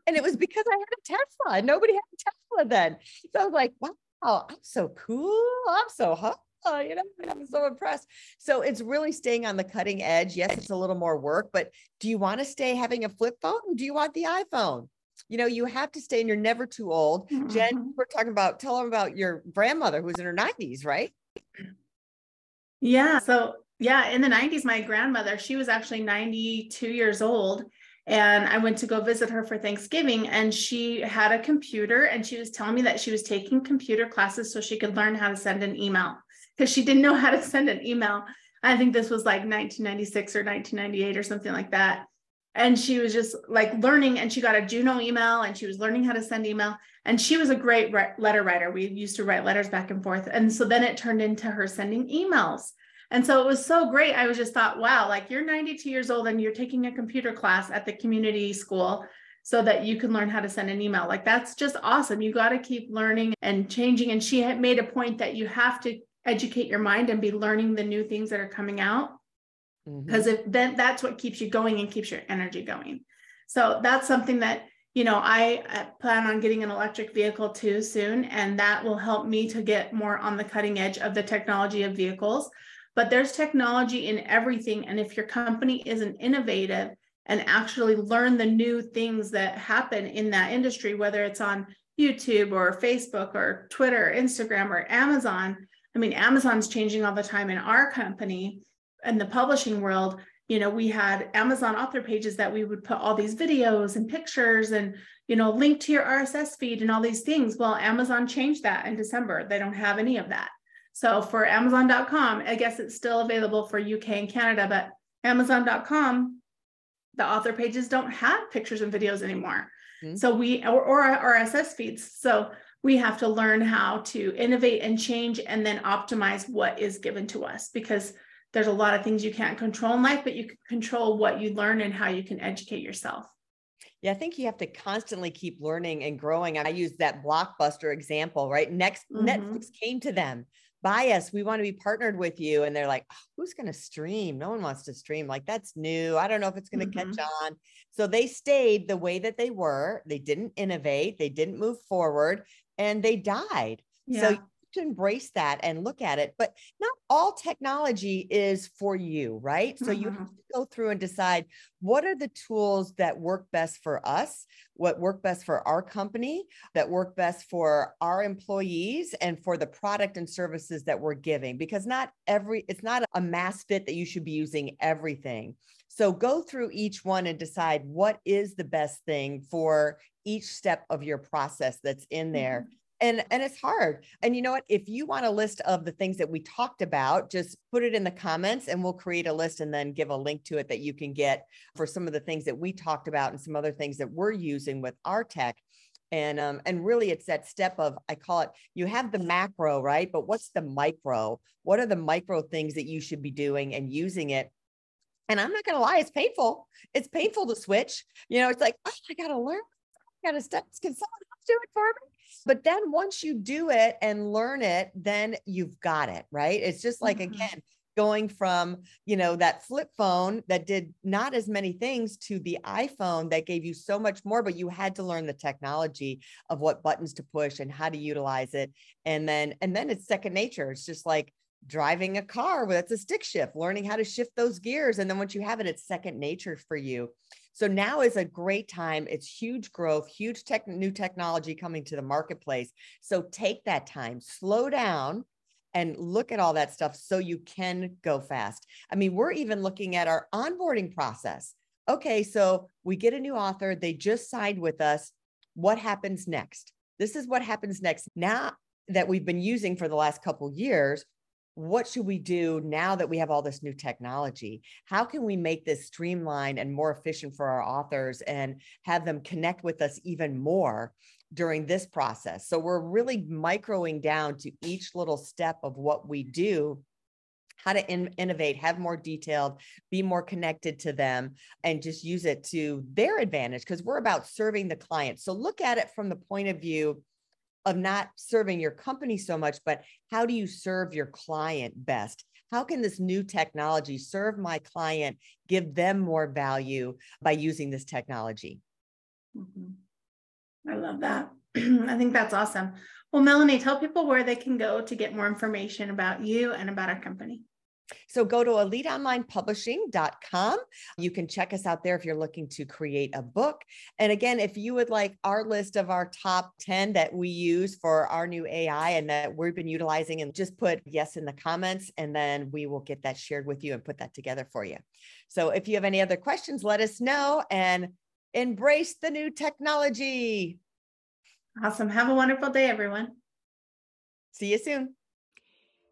And 0.06 0.16
it 0.16 0.24
was 0.24 0.38
because 0.38 0.64
I 0.72 0.78
had 0.78 1.18
a 1.18 1.18
Tesla. 1.18 1.62
Nobody 1.64 1.94
had 1.94 2.02
a 2.14 2.18
Tesla 2.60 2.70
then. 2.70 2.98
So 3.34 3.42
I 3.42 3.44
was 3.46 3.54
like, 3.54 3.74
Wow, 3.82 4.46
I'm 4.50 4.58
so 4.62 4.90
cool. 4.90 5.44
I'm 5.68 5.90
so 5.90 6.16
hot. 6.16 6.40
You 6.88 6.96
know, 6.96 7.04
I'm 7.30 7.46
so 7.46 7.66
impressed. 7.66 8.08
So 8.38 8.62
it's 8.62 8.82
really 8.82 9.12
staying 9.12 9.46
on 9.46 9.58
the 9.58 9.64
cutting 9.64 10.04
edge. 10.04 10.36
Yes, 10.36 10.58
it's 10.58 10.70
a 10.70 10.76
little 10.76 10.96
more 10.96 11.18
work, 11.18 11.50
but 11.52 11.72
do 12.00 12.10
you 12.10 12.18
want 12.18 12.40
to 12.40 12.46
stay 12.46 12.76
having 12.76 13.06
a 13.06 13.10
flip 13.10 13.36
phone? 13.42 13.76
Do 13.76 13.84
you 13.84 13.94
want 13.94 14.14
the 14.14 14.24
iPhone? 14.24 14.88
you 15.30 15.38
know, 15.38 15.46
you 15.46 15.66
have 15.66 15.92
to 15.94 16.02
stay 16.02 16.20
and 16.20 16.28
you're 16.28 16.38
never 16.38 16.66
too 16.66 16.92
old. 16.92 17.30
Mm-hmm. 17.30 17.50
Jenn, 17.50 17.94
we're 17.98 18.06
talking 18.06 18.32
about, 18.32 18.60
tell 18.60 18.78
them 18.78 18.88
about 18.88 19.18
your 19.18 19.44
grandmother 19.54 20.02
who's 20.02 20.16
in 20.16 20.26
her 20.26 20.34
90s, 20.34 20.86
right? 20.86 21.12
Yeah. 22.80 23.20
So, 23.20 23.54
yeah, 23.80 24.10
in 24.10 24.22
the 24.22 24.28
90s, 24.28 24.64
my 24.64 24.82
grandmother, 24.82 25.38
she 25.38 25.56
was 25.56 25.70
actually 25.70 26.04
92 26.04 26.88
years 26.88 27.22
old. 27.22 27.64
And 28.06 28.48
I 28.48 28.58
went 28.58 28.78
to 28.80 28.88
go 28.88 29.02
visit 29.02 29.30
her 29.30 29.44
for 29.44 29.58
Thanksgiving, 29.58 30.30
and 30.30 30.54
she 30.54 31.02
had 31.02 31.34
a 31.34 31.44
computer, 31.44 32.06
and 32.06 32.26
she 32.26 32.40
was 32.40 32.52
telling 32.52 32.76
me 32.76 32.82
that 32.84 33.02
she 33.02 33.12
was 33.12 33.22
taking 33.22 33.60
computer 33.60 34.08
classes 34.08 34.54
so 34.54 34.62
she 34.62 34.78
could 34.78 34.96
learn 34.96 35.14
how 35.14 35.28
to 35.28 35.36
send 35.36 35.62
an 35.62 35.76
email 35.76 36.16
because 36.58 36.72
she 36.72 36.84
didn't 36.84 37.02
know 37.02 37.16
how 37.16 37.30
to 37.30 37.42
send 37.42 37.70
an 37.70 37.86
email. 37.86 38.24
I 38.64 38.76
think 38.78 38.94
this 38.94 39.10
was 39.10 39.26
like 39.26 39.42
1996 39.42 40.36
or 40.36 40.44
1998 40.44 41.18
or 41.18 41.24
something 41.24 41.54
like 41.54 41.72
that. 41.72 42.06
And 42.56 42.78
she 42.78 42.98
was 42.98 43.14
just 43.14 43.36
like 43.48 43.72
learning 43.84 44.18
and 44.18 44.34
she 44.34 44.42
got 44.42 44.56
a 44.56 44.66
juno 44.66 45.00
email 45.00 45.44
and 45.44 45.56
she 45.56 45.68
was 45.68 45.78
learning 45.78 46.04
how 46.04 46.14
to 46.14 46.24
send 46.24 46.48
email. 46.48 46.76
And 47.06 47.22
she 47.22 47.38
was 47.38 47.52
a 47.52 47.56
great 47.56 47.94
letter 48.18 48.44
writer. 48.44 48.72
We 48.72 48.88
used 48.88 49.16
to 49.18 49.24
write 49.24 49.46
letters 49.46 49.70
back 49.70 49.92
and 49.92 50.04
forth. 50.04 50.28
And 50.32 50.52
so 50.52 50.66
then 50.66 50.84
it 50.84 50.98
turned 50.98 51.22
into 51.22 51.48
her 51.48 51.68
sending 51.68 52.10
emails. 52.10 52.72
And 53.12 53.26
so 53.26 53.42
it 53.42 53.46
was 53.46 53.64
so 53.64 53.92
great. 53.92 54.16
I 54.16 54.28
was 54.28 54.38
just 54.38 54.54
thought 54.54 54.80
wow 54.80 55.08
like 55.08 55.30
you're 55.30 55.46
92 55.46 55.90
years 55.90 56.10
old 56.10 56.28
and 56.28 56.42
you're 56.42 56.52
taking 56.52 56.88
a 56.88 56.92
computer 56.92 57.32
class 57.32 57.70
at 57.70 57.86
the 57.86 57.94
community 57.94 58.52
school 58.54 59.06
so 59.44 59.62
that 59.62 59.86
you 59.86 59.98
can 59.98 60.12
learn 60.12 60.30
how 60.30 60.42
to 60.42 60.50
send 60.50 60.70
an 60.70 60.82
email. 60.82 61.08
Like 61.08 61.24
that's 61.24 61.56
just 61.56 61.78
awesome. 61.82 62.22
You 62.22 62.34
got 62.34 62.50
to 62.50 62.60
keep 62.60 62.90
learning 62.92 63.34
and 63.42 63.70
changing. 63.70 64.12
And 64.12 64.22
she 64.22 64.42
had 64.42 64.60
made 64.60 64.80
a 64.80 64.84
point 64.84 65.20
that 65.20 65.36
you 65.36 65.48
have 65.48 65.80
to 65.82 66.00
educate 66.28 66.68
your 66.68 66.80
mind 66.80 67.10
and 67.10 67.22
be 67.22 67.32
learning 67.32 67.74
the 67.76 67.84
new 67.84 68.04
things 68.04 68.30
that 68.30 68.40
are 68.40 68.48
coming 68.48 68.80
out. 68.80 69.12
Because 69.86 70.28
mm-hmm. 70.28 70.36
if 70.36 70.52
then 70.52 70.76
that's 70.76 71.02
what 71.02 71.18
keeps 71.18 71.40
you 71.40 71.50
going 71.50 71.80
and 71.80 71.90
keeps 71.90 72.12
your 72.12 72.22
energy 72.28 72.64
going. 72.64 73.02
So 73.48 73.80
that's 73.82 74.08
something 74.08 74.40
that 74.40 74.64
you 74.94 75.04
know 75.04 75.16
I, 75.16 75.64
I, 75.70 75.88
plan 76.02 76.28
on 76.28 76.42
getting 76.42 76.64
an 76.64 76.72
electric 76.72 77.14
vehicle 77.14 77.50
too 77.50 77.82
soon 77.82 78.26
and 78.26 78.60
that 78.60 78.84
will 78.84 78.98
help 78.98 79.28
me 79.28 79.48
to 79.50 79.62
get 79.62 79.94
more 79.94 80.18
on 80.18 80.36
the 80.36 80.44
cutting 80.44 80.80
edge 80.80 80.98
of 80.98 81.14
the 81.14 81.24
technology 81.24 81.84
of 81.84 81.96
vehicles. 81.96 82.50
But 82.96 83.10
there's 83.10 83.32
technology 83.32 84.08
in 84.08 84.20
everything 84.28 84.88
and 84.88 85.00
if 85.00 85.16
your 85.16 85.28
company 85.28 85.82
isn't 85.86 86.16
innovative 86.16 86.92
and 87.28 87.44
actually 87.48 87.96
learn 87.96 88.38
the 88.38 88.46
new 88.46 88.82
things 88.82 89.32
that 89.32 89.58
happen 89.58 90.08
in 90.08 90.32
that 90.32 90.52
industry 90.52 90.96
whether 90.96 91.24
it's 91.24 91.42
on 91.42 91.68
youtube 92.00 92.52
or 92.52 92.80
facebook 92.82 93.36
or 93.36 93.68
twitter 93.70 94.14
instagram 94.16 94.70
or 94.70 94.90
amazon 94.90 95.68
i 95.98 96.00
mean 96.00 96.14
amazon's 96.14 96.68
changing 96.68 97.04
all 97.04 97.14
the 97.14 97.24
time 97.24 97.50
in 97.50 97.58
our 97.58 97.92
company 97.92 98.62
in 99.06 99.18
the 99.18 99.26
publishing 99.26 99.82
world, 99.82 100.20
you 100.48 100.60
know, 100.60 100.70
we 100.70 100.88
had 100.88 101.30
Amazon 101.34 101.76
author 101.76 102.02
pages 102.02 102.36
that 102.38 102.54
we 102.54 102.64
would 102.64 102.84
put 102.84 102.98
all 102.98 103.16
these 103.16 103.36
videos 103.36 103.96
and 103.96 104.08
pictures 104.08 104.72
and, 104.72 104.96
you 105.28 105.36
know, 105.36 105.52
link 105.52 105.80
to 105.82 105.92
your 105.92 106.04
RSS 106.04 106.58
feed 106.58 106.82
and 106.82 106.90
all 106.90 107.02
these 107.02 107.22
things. 107.22 107.58
Well, 107.58 107.76
Amazon 107.76 108.28
changed 108.28 108.64
that 108.64 108.86
in 108.86 108.96
December. 108.96 109.48
They 109.48 109.60
don't 109.60 109.74
have 109.74 110.00
any 110.00 110.18
of 110.18 110.30
that. 110.30 110.50
So 110.94 111.22
for 111.22 111.46
Amazon.com, 111.46 112.44
I 112.46 112.56
guess 112.56 112.80
it's 112.80 112.96
still 112.96 113.22
available 113.22 113.66
for 113.68 113.80
UK 113.80 114.10
and 114.10 114.30
Canada, 114.30 114.68
but 114.70 114.90
Amazon.com, 115.28 116.42
the 117.16 117.26
author 117.26 117.54
pages 117.54 117.88
don't 117.88 118.12
have 118.12 118.52
pictures 118.52 118.82
and 118.82 118.92
videos 118.92 119.22
anymore. 119.22 119.70
Mm-hmm. 120.04 120.16
So 120.16 120.34
we, 120.34 120.64
or, 120.64 120.82
or 120.82 121.04
RSS 121.04 121.74
feeds. 121.74 122.12
So 122.14 122.52
we 122.84 122.98
have 122.98 123.18
to 123.20 123.28
learn 123.28 123.62
how 123.62 124.00
to 124.00 124.34
innovate 124.36 124.82
and 124.82 125.00
change 125.00 125.40
and 125.40 125.66
then 125.66 125.80
optimize 125.80 126.48
what 126.50 126.80
is 126.80 127.00
given 127.00 127.28
to 127.28 127.44
us 127.44 127.70
because 127.74 128.14
there's 128.54 128.68
a 128.68 128.72
lot 128.72 128.94
of 128.94 129.04
things 129.04 129.24
you 129.24 129.34
can't 129.34 129.58
control 129.58 129.94
in 129.94 130.04
life, 130.04 130.22
but 130.24 130.36
you 130.36 130.48
can 130.48 130.58
control 130.68 131.18
what 131.18 131.42
you 131.42 131.54
learn 131.54 131.82
and 131.82 131.94
how 131.94 132.10
you 132.10 132.24
can 132.24 132.40
educate 132.40 132.82
yourself. 132.82 133.28
Yeah, 134.02 134.12
I 134.12 134.14
think 134.14 134.38
you 134.38 134.46
have 134.46 134.58
to 134.58 134.68
constantly 134.68 135.32
keep 135.32 135.58
learning 135.60 136.04
and 136.04 136.20
growing. 136.20 136.58
I 136.58 136.70
use 136.70 136.96
that 136.98 137.24
blockbuster 137.24 137.92
example, 137.92 138.50
right? 138.50 138.72
Next, 138.72 139.06
mm-hmm. 139.12 139.28
Netflix 139.28 139.68
came 139.74 140.00
to 140.02 140.12
them, 140.12 140.46
buy 140.84 141.10
us. 141.10 141.34
We 141.34 141.44
want 141.44 141.60
to 141.60 141.64
be 141.64 141.74
partnered 141.74 142.18
with 142.18 142.40
you. 142.40 142.64
And 142.64 142.76
they're 142.76 142.88
like, 142.88 143.06
oh, 143.12 143.16
who's 143.36 143.54
going 143.54 143.68
to 143.68 143.74
stream? 143.74 144.38
No 144.38 144.50
one 144.50 144.62
wants 144.62 144.84
to 144.84 144.94
stream. 144.94 145.28
Like, 145.28 145.46
that's 145.46 145.76
new. 145.76 146.16
I 146.16 146.28
don't 146.28 146.42
know 146.42 146.48
if 146.48 146.58
it's 146.58 146.70
going 146.70 146.90
to 146.90 146.98
mm-hmm. 146.98 147.12
catch 147.12 147.28
on. 147.44 147.56
So 147.92 148.06
they 148.06 148.28
stayed 148.28 148.88
the 148.88 148.98
way 148.98 149.20
that 149.20 149.38
they 149.38 149.50
were. 149.50 150.04
They 150.06 150.20
didn't 150.20 150.54
innovate, 150.56 151.18
they 151.18 151.30
didn't 151.30 151.60
move 151.60 151.78
forward, 151.90 152.44
and 152.78 153.04
they 153.04 153.16
died. 153.18 153.82
Yeah. 154.06 154.22
So 154.22 154.38
to 154.74 154.82
embrace 154.82 155.32
that 155.32 155.60
and 155.64 155.84
look 155.86 156.02
at 156.02 156.20
it. 156.20 156.36
But 156.38 156.54
not 156.80 156.92
all 157.10 157.32
technology 157.32 158.28
is 158.30 158.68
for 158.68 158.96
you, 158.98 159.38
right? 159.42 159.80
So 159.80 159.92
you 159.92 160.10
have 160.10 160.28
Mhm. 160.28 160.28
to 160.28 160.44
go 160.54 160.66
through 160.66 160.90
and 160.90 161.00
decide 161.00 161.46
what 161.80 162.04
are 162.04 162.16
the 162.16 162.28
tools 162.28 162.94
that 162.96 163.18
work 163.18 163.50
best 163.52 163.82
for 163.82 164.06
us, 164.06 164.46
what 164.74 165.00
work 165.00 165.22
best 165.24 165.46
for 165.46 165.66
our 165.66 165.82
company, 165.82 166.46
that 166.74 166.90
work 166.90 167.16
best 167.16 167.50
for 167.50 167.96
our 168.02 168.24
employees 168.24 169.14
and 169.22 169.42
for 169.42 169.56
the 169.58 169.68
product 169.68 170.18
and 170.18 170.30
services 170.30 170.84
that 170.84 171.00
we're 171.00 171.14
giving 171.14 171.58
because 171.58 171.86
not 171.86 172.12
every 172.28 172.66
it's 172.68 172.84
not 172.84 173.04
a 173.16 173.22
mass 173.22 173.64
fit 173.64 173.86
that 173.86 173.96
you 173.96 174.06
should 174.06 174.26
be 174.26 174.32
using 174.32 174.76
everything. 174.82 175.56
So 175.98 176.12
go 176.12 176.44
through 176.44 176.70
each 176.74 177.04
one 177.04 177.26
and 177.26 177.40
decide 177.40 177.82
what 177.84 178.20
is 178.24 178.54
the 178.54 178.64
best 178.64 179.04
thing 179.08 179.42
for 179.42 179.98
each 180.26 180.44
step 180.44 180.86
of 180.92 181.02
your 181.02 181.18
process 181.18 181.80
that's 181.84 182.06
in 182.12 182.32
there. 182.32 182.68
And 183.02 183.26
and 183.32 183.42
it's 183.42 183.60
hard. 183.60 184.06
And 184.22 184.36
you 184.36 184.44
know 184.44 184.52
what? 184.52 184.64
If 184.70 184.88
you 184.88 185.08
want 185.08 185.26
a 185.26 185.32
list 185.32 185.60
of 185.62 185.86
the 185.86 185.92
things 185.92 186.18
that 186.18 186.30
we 186.30 186.42
talked 186.42 186.84
about, 186.84 187.32
just 187.32 187.58
put 187.72 187.82
it 187.82 187.96
in 187.96 188.04
the 188.04 188.12
comments 188.12 188.68
and 188.68 188.84
we'll 188.84 188.94
create 188.94 189.26
a 189.26 189.34
list 189.34 189.60
and 189.60 189.74
then 189.74 189.92
give 189.92 190.12
a 190.12 190.16
link 190.16 190.44
to 190.46 190.60
it 190.60 190.68
that 190.70 190.82
you 190.82 190.94
can 190.94 191.14
get 191.14 191.48
for 191.76 191.88
some 191.88 192.06
of 192.06 192.14
the 192.14 192.20
things 192.20 192.46
that 192.46 192.60
we 192.60 192.74
talked 192.74 193.08
about 193.08 193.32
and 193.32 193.42
some 193.42 193.56
other 193.56 193.72
things 193.72 193.98
that 193.98 194.12
we're 194.12 194.32
using 194.32 194.84
with 194.84 194.94
our 195.04 195.24
tech. 195.24 195.58
And 196.12 196.40
um, 196.40 196.62
and 196.68 196.86
really 196.86 197.10
it's 197.10 197.26
that 197.26 197.48
step 197.48 197.74
of 197.80 197.98
I 198.08 198.14
call 198.14 198.42
it 198.42 198.52
you 198.76 198.86
have 198.86 199.12
the 199.12 199.20
macro, 199.20 199.82
right? 199.82 200.12
But 200.12 200.28
what's 200.28 200.50
the 200.50 200.62
micro? 200.62 201.40
What 201.64 201.80
are 201.80 201.88
the 201.88 201.96
micro 201.96 202.44
things 202.44 202.76
that 202.76 202.86
you 202.86 203.02
should 203.02 203.24
be 203.24 203.32
doing 203.32 203.74
and 203.74 203.92
using 203.92 204.30
it? 204.30 204.52
And 205.30 205.40
I'm 205.40 205.52
not 205.52 205.64
gonna 205.66 205.80
lie, 205.80 205.98
it's 205.98 206.12
painful. 206.12 206.68
It's 206.94 207.08
painful 207.08 207.48
to 207.48 207.56
switch. 207.56 208.06
You 208.30 208.40
know, 208.40 208.50
it's 208.50 208.62
like, 208.62 208.76
oh, 208.86 208.92
I 209.10 209.14
gotta 209.14 209.38
learn, 209.38 209.60
I 210.24 210.28
gotta 210.28 210.42
step. 210.42 210.64
Can 210.82 210.94
someone 210.94 211.22
else 211.32 211.46
do 211.48 211.60
it 211.64 211.70
for 211.74 211.84
me? 211.86 212.18
But 212.46 212.64
then 212.64 212.92
once 212.92 213.24
you 213.24 213.36
do 213.36 213.70
it 213.70 213.98
and 214.02 214.32
learn 214.32 214.62
it, 214.62 214.92
then 214.96 215.36
you've 215.46 215.80
got 215.80 216.10
it, 216.10 216.26
right? 216.32 216.62
It's 216.62 216.82
just 216.82 217.02
like 217.02 217.18
Mhm. 217.18 217.34
again, 217.34 217.62
going 217.98 218.30
from 218.30 218.84
you 219.06 219.18
know 219.18 219.36
that 219.36 219.64
flip 219.64 219.90
phone 219.98 220.44
that 220.48 220.68
did 220.68 220.94
not 221.04 221.34
as 221.34 221.50
many 221.50 221.74
things 221.74 222.16
to 222.16 222.38
the 222.38 222.60
iphone 222.64 223.28
that 223.32 223.48
gave 223.48 223.66
you 223.66 223.74
so 223.74 223.98
much 223.98 224.24
more 224.24 224.44
but 224.44 224.56
you 224.56 224.70
had 224.70 224.96
to 224.96 225.02
learn 225.02 225.26
the 225.26 225.34
technology 225.34 226.22
of 226.52 226.60
what 226.60 226.84
buttons 226.84 227.12
to 227.16 227.24
push 227.24 227.60
and 227.60 227.72
how 227.72 227.90
to 227.90 227.98
utilize 227.98 228.54
it 228.54 228.72
and 229.06 229.28
then 229.28 229.56
and 229.62 229.76
then 229.76 229.90
it's 229.90 230.06
second 230.06 230.34
nature 230.34 230.70
it's 230.70 230.86
just 230.86 231.08
like 231.08 231.34
driving 231.68 232.18
a 232.18 232.22
car 232.22 232.66
that's 232.68 232.92
a 232.92 232.98
stick 232.98 233.24
shift 233.24 233.56
learning 233.56 233.84
how 233.84 233.96
to 233.96 234.04
shift 234.04 234.32
those 234.36 234.60
gears 234.60 235.00
and 235.00 235.10
then 235.10 235.18
once 235.18 235.36
you 235.36 235.42
have 235.42 235.60
it 235.60 235.68
it's 235.68 235.86
second 235.86 236.20
nature 236.20 236.58
for 236.68 236.78
you 236.78 237.10
so 237.54 237.68
now 237.68 238.02
is 238.02 238.16
a 238.16 238.26
great 238.26 238.68
time 238.68 239.06
it's 239.10 239.28
huge 239.28 239.72
growth 239.72 240.08
huge 240.08 240.44
tech 240.44 240.68
new 240.68 240.92
technology 240.92 241.54
coming 241.54 241.84
to 241.84 241.96
the 241.96 242.02
marketplace 242.02 242.72
so 243.02 243.22
take 243.32 243.64
that 243.66 243.86
time 243.86 244.20
slow 244.22 244.70
down 244.70 245.24
and 245.78 245.96
look 245.96 246.32
at 246.32 246.40
all 246.40 246.54
that 246.54 246.74
stuff 246.74 246.96
so 246.96 247.20
you 247.20 247.38
can 247.38 247.98
go 248.04 248.20
fast. 248.20 248.66
I 248.92 248.96
mean, 248.96 249.14
we're 249.14 249.34
even 249.34 249.62
looking 249.62 249.96
at 249.96 250.08
our 250.08 250.28
onboarding 250.34 250.92
process. 250.92 251.54
Okay, 251.88 252.24
so 252.24 252.68
we 252.84 252.96
get 252.96 253.14
a 253.14 253.20
new 253.20 253.36
author, 253.36 253.76
they 253.76 253.94
just 253.94 254.30
signed 254.30 254.60
with 254.60 254.82
us. 254.82 255.12
What 255.54 255.78
happens 255.78 256.28
next? 256.28 256.74
This 256.98 257.16
is 257.16 257.28
what 257.28 257.44
happens 257.44 257.80
next. 257.80 258.10
Now 258.16 258.54
that 258.88 259.08
we've 259.08 259.24
been 259.24 259.40
using 259.40 259.78
for 259.78 259.88
the 259.88 259.96
last 259.96 260.24
couple 260.24 260.52
years, 260.52 261.06
what 261.58 261.88
should 261.88 262.06
we 262.06 262.20
do 262.20 262.62
now 262.64 262.96
that 262.96 263.10
we 263.10 263.18
have 263.18 263.32
all 263.32 263.42
this 263.42 263.64
new 263.64 263.74
technology? 263.74 264.62
How 264.86 265.04
can 265.04 265.24
we 265.24 265.36
make 265.36 265.66
this 265.66 265.88
streamlined 265.88 266.60
and 266.60 266.72
more 266.72 266.92
efficient 266.92 267.36
for 267.36 267.48
our 267.48 267.64
authors 267.64 268.22
and 268.22 268.62
have 268.84 269.06
them 269.06 269.22
connect 269.22 269.64
with 269.64 269.82
us 269.82 270.00
even 270.04 270.38
more? 270.38 270.94
during 271.34 271.66
this 271.66 271.86
process. 271.86 272.48
So 272.48 272.58
we're 272.58 272.80
really 272.80 273.18
microing 273.24 274.02
down 274.02 274.38
to 274.38 274.52
each 274.62 274.96
little 274.96 275.18
step 275.18 275.58
of 275.62 275.76
what 275.76 276.08
we 276.08 276.24
do, 276.24 276.82
how 277.58 277.74
to 277.74 277.86
in- 277.92 278.14
innovate, 278.18 278.56
have 278.56 278.80
more 278.80 278.96
detailed, 278.96 279.60
be 279.92 280.02
more 280.02 280.22
connected 280.22 280.80
to 280.80 280.94
them, 280.94 281.36
and 281.66 281.82
just 281.82 282.06
use 282.06 282.24
it 282.24 282.46
to 282.46 282.86
their 282.94 283.20
advantage 283.20 283.64
because 283.64 283.84
we're 283.84 283.98
about 283.98 284.26
serving 284.26 284.70
the 284.70 284.78
client. 284.78 285.20
So 285.20 285.34
look 285.34 285.60
at 285.60 285.78
it 285.78 285.90
from 285.94 286.08
the 286.08 286.16
point 286.16 286.48
of 286.48 286.62
view 286.62 287.04
of 287.68 287.76
not 287.76 288.08
serving 288.16 288.62
your 288.62 288.72
company 288.72 289.18
so 289.18 289.38
much, 289.38 289.58
but 289.66 289.84
how 290.10 290.26
do 290.26 290.34
you 290.34 290.48
serve 290.48 290.94
your 290.94 291.08
client 291.08 291.74
best? 291.76 292.24
How 292.50 292.64
can 292.64 292.82
this 292.82 292.98
new 292.98 293.24
technology 293.24 293.98
serve 293.98 294.38
my 294.38 294.60
client, 294.60 295.18
give 295.50 295.76
them 295.76 296.00
more 296.00 296.28
value 296.28 296.96
by 297.22 297.32
using 297.32 297.70
this 297.70 297.84
technology? 297.84 298.62
Mhm. 299.38 299.74
I 300.66 300.76
love 300.76 301.02
that. 301.02 301.30
I 301.56 301.98
think 301.98 302.14
that's 302.14 302.34
awesome. 302.34 302.74
Well, 303.12 303.22
Melanie, 303.22 303.60
tell 303.60 303.82
people 303.82 304.08
where 304.08 304.24
they 304.24 304.38
can 304.38 304.58
go 304.58 304.82
to 304.82 304.96
get 304.96 305.14
more 305.14 305.28
information 305.28 305.90
about 305.90 306.26
you 306.26 306.54
and 306.54 306.70
about 306.70 306.90
our 306.90 307.02
company. 307.02 307.42
So 308.08 308.26
go 308.26 308.44
to 308.44 308.52
eliteonlinepublishing.com. 308.52 310.58
You 310.98 311.12
can 311.12 311.28
check 311.28 311.54
us 311.54 311.66
out 311.66 311.84
there 311.84 311.96
if 311.96 312.06
you're 312.06 312.16
looking 312.16 312.48
to 312.50 312.66
create 312.66 313.16
a 313.16 313.22
book. 313.22 313.62
And 314.00 314.12
again, 314.12 314.40
if 314.40 314.58
you 314.58 314.74
would 314.74 314.90
like 314.90 315.18
our 315.24 315.46
list 315.46 315.76
of 315.76 315.90
our 315.90 316.10
top 316.10 316.54
10 316.60 316.94
that 316.94 317.14
we 317.14 317.30
use 317.30 317.76
for 317.76 318.08
our 318.08 318.28
new 318.28 318.46
AI 318.46 318.92
and 318.92 319.10
that 319.10 319.36
we've 319.36 319.56
been 319.56 319.68
utilizing, 319.68 320.22
and 320.22 320.34
just 320.34 320.58
put 320.58 320.82
yes 320.86 321.18
in 321.18 321.26
the 321.26 321.34
comments, 321.34 321.92
and 321.98 322.16
then 322.16 322.50
we 322.52 322.66
will 322.66 322.82
get 322.82 323.04
that 323.04 323.18
shared 323.18 323.46
with 323.46 323.64
you 323.64 323.74
and 323.74 323.86
put 323.86 324.00
that 324.00 324.14
together 324.14 324.48
for 324.52 324.64
you. 324.64 324.78
So 325.30 325.50
if 325.50 325.68
you 325.68 325.76
have 325.76 325.84
any 325.84 326.02
other 326.02 326.18
questions, 326.18 326.64
let 326.64 326.82
us 326.82 327.02
know 327.02 327.44
and 327.50 327.90
embrace 328.34 328.96
the 329.02 329.10
new 329.10 329.30
technology. 329.30 330.60
Awesome. 331.64 331.90
Have 331.90 332.10
a 332.10 332.14
wonderful 332.14 332.50
day, 332.50 332.70
everyone. 332.70 333.14
See 334.32 334.52
you 334.52 334.60
soon. 334.60 334.94